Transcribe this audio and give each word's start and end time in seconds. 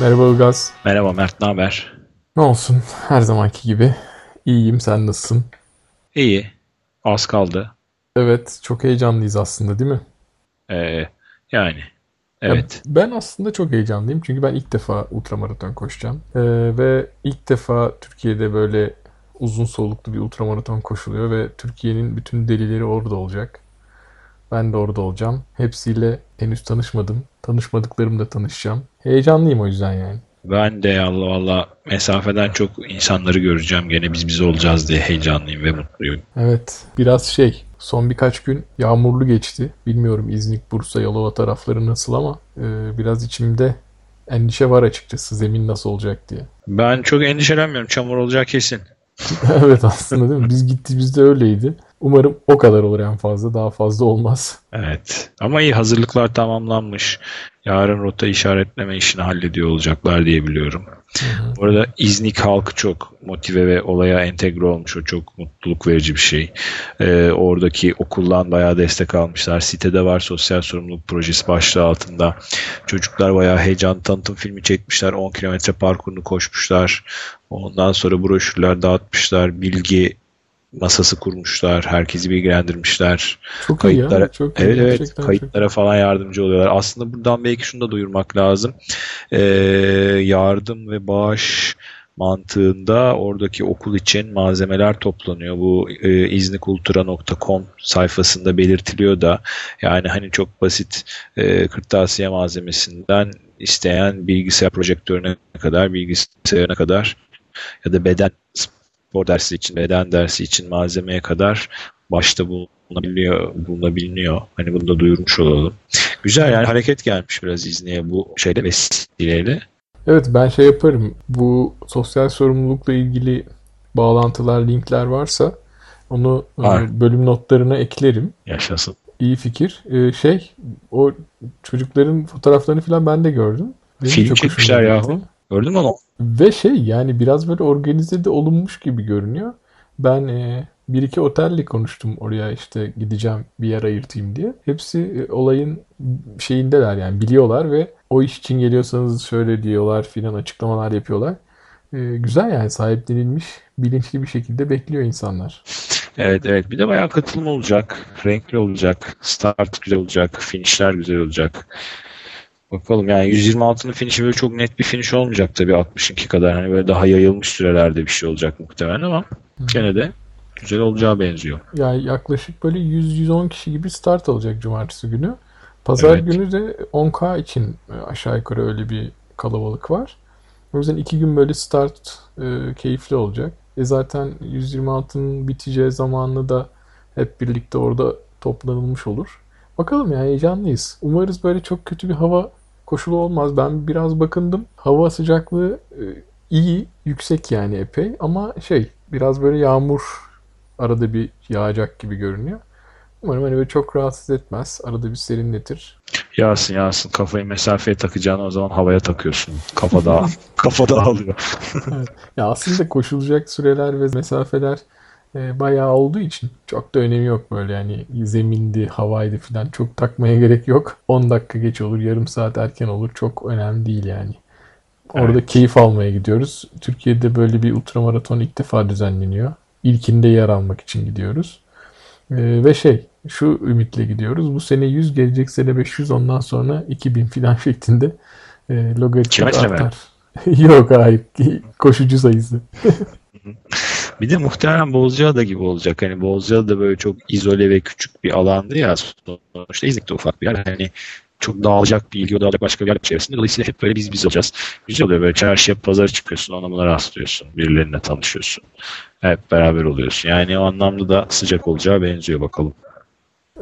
Merhaba 0.00 0.28
Ilgaz. 0.28 0.72
Merhaba 0.84 1.12
Mert, 1.12 1.40
ne 1.40 1.46
haber? 1.46 1.92
Ne 2.36 2.42
olsun? 2.42 2.82
Her 3.08 3.20
zamanki 3.20 3.68
gibi. 3.68 3.94
İyiyim, 4.44 4.80
sen 4.80 5.06
nasılsın? 5.06 5.44
İyi. 6.14 6.50
Az 7.04 7.26
kaldı. 7.26 7.70
Evet, 8.16 8.60
çok 8.62 8.84
heyecanlıyız 8.84 9.36
aslında 9.36 9.78
değil 9.78 9.90
mi? 9.90 10.00
Ee, 10.70 11.08
yani. 11.52 11.80
Evet. 12.42 12.82
Ya 12.86 12.94
ben 12.94 13.10
aslında 13.10 13.52
çok 13.52 13.72
heyecanlıyım 13.72 14.20
çünkü 14.20 14.42
ben 14.42 14.54
ilk 14.54 14.72
defa 14.72 15.06
ultramaraton 15.10 15.74
koşacağım. 15.74 16.22
Ee, 16.34 16.40
ve 16.78 17.06
ilk 17.24 17.48
defa 17.48 17.92
Türkiye'de 18.00 18.54
böyle 18.54 18.94
uzun 19.40 19.64
soluklu 19.64 20.12
bir 20.12 20.18
ultramaraton 20.18 20.80
koşuluyor 20.80 21.30
ve 21.30 21.48
Türkiye'nin 21.58 22.16
bütün 22.16 22.48
delileri 22.48 22.84
orada 22.84 23.14
olacak. 23.14 23.60
Ben 24.52 24.72
de 24.72 24.76
orada 24.76 25.00
olacağım. 25.00 25.44
Hepsiyle 25.54 26.20
henüz 26.40 26.64
tanışmadım. 26.64 27.24
Tanışmadıklarımla 27.42 28.24
tanışacağım. 28.24 28.82
Heyecanlıyım 29.02 29.60
o 29.60 29.66
yüzden 29.66 29.92
yani. 29.92 30.18
Ben 30.44 30.82
de 30.82 31.00
Allah 31.00 31.26
valla 31.26 31.68
mesafeden 31.86 32.50
çok 32.50 32.70
insanları 32.92 33.38
göreceğim. 33.38 33.88
Gene 33.88 34.12
biz 34.12 34.28
biz 34.28 34.40
olacağız 34.40 34.88
diye 34.88 35.00
heyecanlıyım 35.00 35.64
ve 35.64 35.72
mutluyum. 35.72 36.20
Evet. 36.36 36.82
Biraz 36.98 37.26
şey 37.26 37.64
son 37.78 38.10
birkaç 38.10 38.40
gün 38.40 38.64
yağmurlu 38.78 39.26
geçti. 39.26 39.72
Bilmiyorum 39.86 40.30
İznik, 40.30 40.72
Bursa, 40.72 41.00
Yalova 41.00 41.34
tarafları 41.34 41.86
nasıl 41.86 42.12
ama 42.12 42.38
e, 42.56 42.98
biraz 42.98 43.24
içimde 43.24 43.74
endişe 44.28 44.70
var 44.70 44.82
açıkçası 44.82 45.36
zemin 45.36 45.68
nasıl 45.68 45.90
olacak 45.90 46.28
diye. 46.28 46.40
Ben 46.68 47.02
çok 47.02 47.24
endişelenmiyorum. 47.24 47.88
Çamur 47.88 48.16
olacak 48.16 48.48
kesin. 48.48 48.80
evet 49.64 49.84
aslında 49.84 50.30
değil 50.30 50.40
mi? 50.40 50.50
Biz 50.50 50.66
gittiğimizde 50.66 51.22
öyleydi. 51.22 51.74
Umarım 52.00 52.38
o 52.46 52.58
kadar 52.58 52.82
olur 52.82 53.00
en 53.00 53.16
fazla. 53.16 53.54
Daha 53.54 53.70
fazla 53.70 54.04
olmaz. 54.04 54.58
Evet. 54.72 55.30
Ama 55.40 55.62
iyi 55.62 55.72
hazırlıklar 55.72 56.34
tamamlanmış. 56.34 57.18
Yarın 57.64 58.02
rota 58.02 58.26
işaretleme 58.26 58.96
işini 58.96 59.22
hallediyor 59.22 59.68
olacaklar 59.68 60.24
diye 60.24 60.46
biliyorum. 60.46 60.84
Hı 61.20 61.26
hı. 61.26 61.56
Bu 61.56 61.64
arada 61.64 61.86
İznik 61.98 62.40
halkı 62.40 62.74
çok 62.74 63.12
motive 63.26 63.66
ve 63.66 63.82
olaya 63.82 64.24
entegre 64.24 64.64
olmuş. 64.64 64.96
O 64.96 65.04
çok 65.04 65.38
mutluluk 65.38 65.86
verici 65.86 66.14
bir 66.14 66.20
şey. 66.20 66.52
Ee, 67.00 67.30
oradaki 67.30 67.94
okuldan 67.98 68.50
bayağı 68.50 68.78
destek 68.78 69.14
almışlar. 69.14 69.60
Sitede 69.60 70.04
var 70.04 70.20
sosyal 70.20 70.62
sorumluluk 70.62 71.08
projesi 71.08 71.48
başlığı 71.48 71.82
altında. 71.82 72.36
Çocuklar 72.86 73.34
bayağı 73.34 73.58
heyecan 73.58 74.00
tanıtım 74.00 74.34
filmi 74.34 74.62
çekmişler. 74.62 75.12
10 75.12 75.30
kilometre 75.30 75.72
parkurunu 75.72 76.22
koşmuşlar. 76.22 77.04
Ondan 77.50 77.92
sonra 77.92 78.22
broşürler 78.22 78.82
dağıtmışlar. 78.82 79.62
Bilgi 79.62 80.19
masası 80.72 81.16
kurmuşlar. 81.16 81.86
Herkesi 81.86 82.30
bilgilendirmişler. 82.30 83.38
Çok 83.66 83.80
kayıtlara, 83.80 84.20
iyi 84.20 84.22
ya. 84.22 84.32
Çok 84.32 84.60
evet 84.60 84.76
iyi. 84.76 84.80
evet 84.80 85.14
kayıtlara 85.14 85.64
çok. 85.64 85.72
falan 85.72 85.96
yardımcı 85.96 86.44
oluyorlar. 86.44 86.76
Aslında 86.76 87.12
buradan 87.12 87.44
belki 87.44 87.66
şunu 87.66 87.80
da 87.80 87.90
duyurmak 87.90 88.36
lazım. 88.36 88.74
Ee, 89.32 89.40
yardım 90.22 90.90
ve 90.90 91.06
bağış 91.06 91.76
mantığında 92.16 93.16
oradaki 93.16 93.64
okul 93.64 93.96
için 93.96 94.32
malzemeler 94.32 94.98
toplanıyor. 94.98 95.58
Bu 95.58 95.88
e, 96.02 96.28
iznikultura.com 96.28 97.66
sayfasında 97.78 98.56
belirtiliyor 98.56 99.20
da 99.20 99.40
yani 99.82 100.08
hani 100.08 100.30
çok 100.30 100.62
basit 100.62 101.04
e, 101.36 101.68
kırtasiye 101.68 102.28
malzemesinden 102.28 103.30
isteyen 103.58 104.26
bilgisayar 104.26 104.70
projektörüne 104.70 105.36
kadar 105.60 105.92
bilgisayarına 105.92 106.74
kadar 106.74 107.16
ya 107.84 107.92
da 107.92 108.04
beden 108.04 108.30
spor 109.10 109.26
dersi 109.26 109.54
için, 109.54 109.76
beden 109.76 110.12
dersi 110.12 110.44
için 110.44 110.68
malzemeye 110.68 111.20
kadar 111.20 111.68
başta 112.10 112.48
bulunabiliyor, 112.48 113.54
bulunabiliyor. 113.54 114.40
Hani 114.54 114.74
bunu 114.74 114.88
da 114.88 114.98
duyurmuş 114.98 115.40
olalım. 115.40 115.74
Güzel 116.22 116.52
yani 116.52 116.66
hareket 116.66 117.04
gelmiş 117.04 117.42
biraz 117.42 117.66
İzni'ye 117.66 118.10
bu 118.10 118.28
şeyle 118.36 118.64
vesileyle. 118.64 119.60
Evet 120.06 120.26
ben 120.34 120.48
şey 120.48 120.66
yaparım. 120.66 121.14
Bu 121.28 121.74
sosyal 121.86 122.28
sorumlulukla 122.28 122.92
ilgili 122.92 123.46
bağlantılar, 123.94 124.68
linkler 124.68 125.04
varsa 125.04 125.54
onu 126.10 126.44
e, 126.58 126.62
Var. 126.62 127.00
bölüm 127.00 127.26
notlarına 127.26 127.76
eklerim. 127.76 128.32
Yaşasın. 128.46 128.96
İyi 129.20 129.36
fikir. 129.36 129.82
Ee, 129.90 130.12
şey 130.12 130.50
o 130.90 131.12
çocukların 131.62 132.26
fotoğraflarını 132.26 132.80
falan 132.80 133.06
ben 133.06 133.24
de 133.24 133.30
gördüm. 133.30 133.66
Benim 134.02 134.12
Film 134.12 134.34
çekmişler 134.34 134.82
yahu. 134.82 135.20
Gördün 135.50 135.72
mü 135.72 135.78
onu? 135.78 135.94
Ve 136.20 136.52
şey 136.52 136.74
yani 136.74 137.20
biraz 137.20 137.48
böyle 137.48 137.62
organize 137.62 138.24
de 138.24 138.30
olunmuş 138.30 138.80
gibi 138.80 139.02
görünüyor. 139.02 139.54
Ben 139.98 140.28
e, 140.28 140.68
bir 140.88 141.02
iki 141.02 141.20
otelle 141.20 141.64
konuştum 141.64 142.16
oraya 142.18 142.50
işte 142.50 142.92
gideceğim 142.96 143.46
bir 143.60 143.68
yer 143.68 143.82
ayırtayım 143.82 144.36
diye. 144.36 144.54
Hepsi 144.64 145.00
e, 145.28 145.32
olayın 145.32 145.80
şeyindeler 146.38 146.96
yani 146.96 147.20
biliyorlar 147.20 147.72
ve 147.72 147.90
o 148.10 148.22
iş 148.22 148.38
için 148.38 148.58
geliyorsanız 148.58 149.22
şöyle 149.22 149.62
diyorlar 149.62 150.02
filan 150.02 150.34
açıklamalar 150.34 150.92
yapıyorlar. 150.92 151.34
E, 151.92 151.98
güzel 152.16 152.52
yani 152.52 152.70
sahiplenilmiş 152.70 153.44
bilinçli 153.78 154.22
bir 154.22 154.26
şekilde 154.26 154.70
bekliyor 154.70 155.02
insanlar. 155.02 155.64
Evet 156.18 156.46
evet 156.46 156.70
bir 156.70 156.78
de 156.78 156.88
bayağı 156.88 157.08
katılım 157.08 157.46
olacak. 157.46 158.06
Renkli 158.26 158.58
olacak. 158.58 159.16
Start 159.20 159.82
güzel 159.82 159.98
olacak. 159.98 160.36
Finishler 160.40 160.94
güzel 160.94 161.16
olacak. 161.16 161.66
Bakalım 162.72 163.08
yani 163.08 163.28
126'nın 163.28 163.92
finişi 163.92 164.22
böyle 164.22 164.32
çok 164.32 164.52
net 164.52 164.78
bir 164.78 164.84
finish 164.84 165.14
olmayacak 165.14 165.54
tabii 165.54 165.76
62 165.76 166.28
kadar. 166.28 166.54
Hani 166.54 166.70
böyle 166.70 166.88
daha 166.88 167.06
yayılmış 167.06 167.48
sürelerde 167.48 168.02
bir 168.02 168.10
şey 168.10 168.28
olacak 168.28 168.60
muhtemelen 168.60 169.02
ama 169.02 169.20
Hı. 169.20 169.66
gene 169.72 169.94
de 169.94 170.12
güzel 170.60 170.78
olacağı 170.78 171.20
benziyor. 171.20 171.60
Yani 171.74 172.04
yaklaşık 172.04 172.64
böyle 172.64 172.78
100-110 172.78 173.48
kişi 173.48 173.70
gibi 173.70 173.90
start 173.90 174.28
alacak 174.28 174.62
cumartesi 174.62 175.10
günü. 175.10 175.34
Pazar 175.84 176.18
evet. 176.18 176.32
günü 176.32 176.52
de 176.52 176.76
10K 176.92 177.40
için 177.40 177.76
aşağı 178.06 178.36
yukarı 178.36 178.66
öyle 178.66 178.88
bir 178.88 179.12
kalabalık 179.36 179.90
var. 179.90 180.16
O 180.72 180.78
yüzden 180.78 180.96
iki 180.96 181.18
gün 181.18 181.36
böyle 181.36 181.54
start 181.54 182.18
e, 182.42 182.74
keyifli 182.74 183.16
olacak. 183.16 183.52
E 183.76 183.84
zaten 183.84 184.32
126'nın 184.42 185.48
biteceği 185.48 185.90
zamanlı 185.90 186.48
da 186.48 186.68
hep 187.14 187.40
birlikte 187.40 187.78
orada 187.78 188.14
toplanılmış 188.40 189.06
olur. 189.06 189.40
Bakalım 189.78 190.12
ya 190.12 190.18
heyecanlıyız. 190.18 190.98
Umarız 191.02 191.44
böyle 191.44 191.60
çok 191.60 191.84
kötü 191.84 192.08
bir 192.08 192.14
hava 192.14 192.50
koşulu 192.90 193.16
olmaz. 193.16 193.56
Ben 193.56 193.88
biraz 193.88 194.20
bakındım. 194.20 194.64
Hava 194.76 195.10
sıcaklığı 195.10 195.80
e, 195.92 196.02
iyi, 196.50 196.88
yüksek 197.04 197.50
yani 197.50 197.76
epey 197.76 198.16
ama 198.20 198.54
şey 198.60 198.90
biraz 199.12 199.42
böyle 199.42 199.58
yağmur 199.58 200.00
arada 200.78 201.12
bir 201.12 201.30
yağacak 201.48 201.98
gibi 201.98 202.16
görünüyor. 202.16 202.60
Umarım 203.22 203.42
hani 203.42 203.56
böyle 203.56 203.68
çok 203.68 203.96
rahatsız 203.96 204.30
etmez. 204.30 204.80
Arada 204.84 205.10
bir 205.10 205.16
serinletir. 205.16 205.98
Yağsın 206.36 206.74
yağsın. 206.74 207.10
Kafayı 207.10 207.44
mesafeye 207.44 207.94
takacağını 207.94 208.42
o 208.42 208.50
zaman 208.50 208.68
havaya 208.68 209.00
takıyorsun. 209.00 209.54
Kafa 209.74 210.04
daha 210.04 210.26
kafa 210.56 210.88
dağılıyor. 210.88 211.34
evet. 211.74 212.08
Ya 212.36 212.46
aslında 212.46 212.88
koşulacak 212.88 213.50
süreler 213.50 214.00
ve 214.00 214.06
mesafeler 214.14 214.78
e, 215.34 215.60
bayağı 215.60 215.92
olduğu 215.92 216.20
için 216.20 216.50
çok 216.66 216.94
da 216.94 217.00
önemi 217.00 217.26
yok 217.26 217.50
böyle 217.50 217.72
yani 217.72 218.06
zemindi, 218.24 218.86
havaydı 218.86 219.38
falan 219.38 219.66
çok 219.66 219.96
takmaya 219.96 220.36
gerek 220.36 220.68
yok. 220.68 220.96
10 221.08 221.30
dakika 221.30 221.58
geç 221.58 221.80
olur, 221.80 222.00
yarım 222.00 222.26
saat 222.26 222.58
erken 222.58 222.88
olur 222.88 223.10
çok 223.14 223.46
önemli 223.46 223.86
değil 223.86 224.04
yani. 224.04 224.34
Orada 225.14 225.32
evet. 225.32 225.46
keyif 225.46 225.76
almaya 225.76 226.10
gidiyoruz. 226.10 226.64
Türkiye'de 226.80 227.34
böyle 227.34 227.62
bir 227.62 227.72
ultramaraton 227.72 228.40
ilk 228.40 228.58
defa 228.58 228.88
düzenleniyor. 228.88 229.52
İlkinde 229.82 230.28
yer 230.28 230.48
almak 230.48 230.80
için 230.80 231.04
gidiyoruz. 231.04 231.60
Ee, 232.30 232.64
ve 232.64 232.74
şey 232.74 233.06
şu 233.28 233.60
ümitle 233.62 234.04
gidiyoruz. 234.04 234.54
Bu 234.54 234.60
sene 234.60 234.84
100 234.84 235.14
gelecek 235.14 235.50
sene 235.50 235.76
500 235.76 236.10
ondan 236.10 236.40
sonra 236.40 236.84
2000 236.88 237.26
filan 237.26 237.54
şeklinde 237.64 238.12
e, 238.70 238.94
logaritma 238.98 239.46
artar. 239.46 239.94
Yok 240.46 240.90
hayır. 240.90 241.20
Koşucu 241.78 242.18
sayısı. 242.18 242.60
Bir 244.20 244.30
de 244.30 244.36
muhtemelen 244.36 244.92
Bozcaada 244.92 245.42
gibi 245.42 245.62
olacak. 245.62 246.02
Hani 246.02 246.20
Bozcaada 246.20 246.68
da 246.68 246.78
böyle 246.78 246.96
çok 246.96 247.16
izole 247.28 247.70
ve 247.70 247.80
küçük 247.80 248.24
bir 248.24 248.30
alandı 248.38 248.78
ya. 248.78 248.94
Sonuçta 248.96 249.86
İznik'te 249.86 250.14
ufak 250.14 250.42
bir 250.42 250.46
yer. 250.46 250.62
Hani 250.64 250.90
çok 251.38 251.64
dağılacak 251.64 252.12
bir 252.12 252.20
ilgi 252.20 252.40
dağılacak 252.40 252.60
başka 252.60 252.86
bir 252.86 252.90
yer 252.90 252.96
içerisinde. 252.96 253.36
Dolayısıyla 253.36 253.68
hep 253.68 253.82
böyle 253.82 253.94
biz 253.94 254.12
biz 254.12 254.26
olacağız. 254.26 254.52
Güzel 254.86 255.06
oluyor 255.06 255.20
böyle 255.20 255.34
çarşıya 255.34 255.76
pazara 255.82 256.08
çıkıyorsun 256.08 256.54
ona 256.54 256.70
buna 256.70 256.86
rastlıyorsun. 256.86 257.48
Birileriyle 257.56 258.00
tanışıyorsun. 258.00 258.64
Hep 259.20 259.50
beraber 259.50 259.84
oluyorsun. 259.84 260.28
Yani 260.28 260.58
o 260.58 260.64
anlamda 260.64 261.08
da 261.08 261.26
sıcak 261.28 261.68
olacağı 261.68 262.02
benziyor 262.02 262.40
bakalım. 262.40 262.74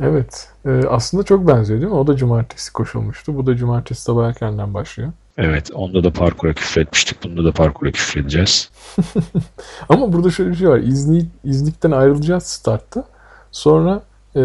Evet. 0.00 0.48
Ee, 0.66 0.70
aslında 0.88 1.22
çok 1.22 1.48
benziyor 1.48 1.80
değil 1.80 1.92
mi? 1.92 1.98
O 1.98 2.06
da 2.06 2.16
cumartesi 2.16 2.72
koşulmuştu. 2.72 3.36
Bu 3.36 3.46
da 3.46 3.56
cumartesi 3.56 4.02
sabah 4.02 4.28
erkenden 4.28 4.74
başlıyor. 4.74 5.12
Evet. 5.38 5.70
Onda 5.74 6.04
da 6.04 6.12
parkura 6.12 6.52
küfretmiştik. 6.52 7.24
Bunda 7.24 7.44
da 7.44 7.52
parkura 7.52 7.90
küfredeceğiz. 7.90 8.70
Ama 9.88 10.12
burada 10.12 10.30
şöyle 10.30 10.50
bir 10.50 10.56
şey 10.56 10.68
var. 10.68 10.78
İznik, 10.78 11.30
İznik'ten 11.44 11.90
ayrılacağız 11.90 12.42
startta. 12.42 13.04
Sonra 13.52 14.02
e, 14.36 14.40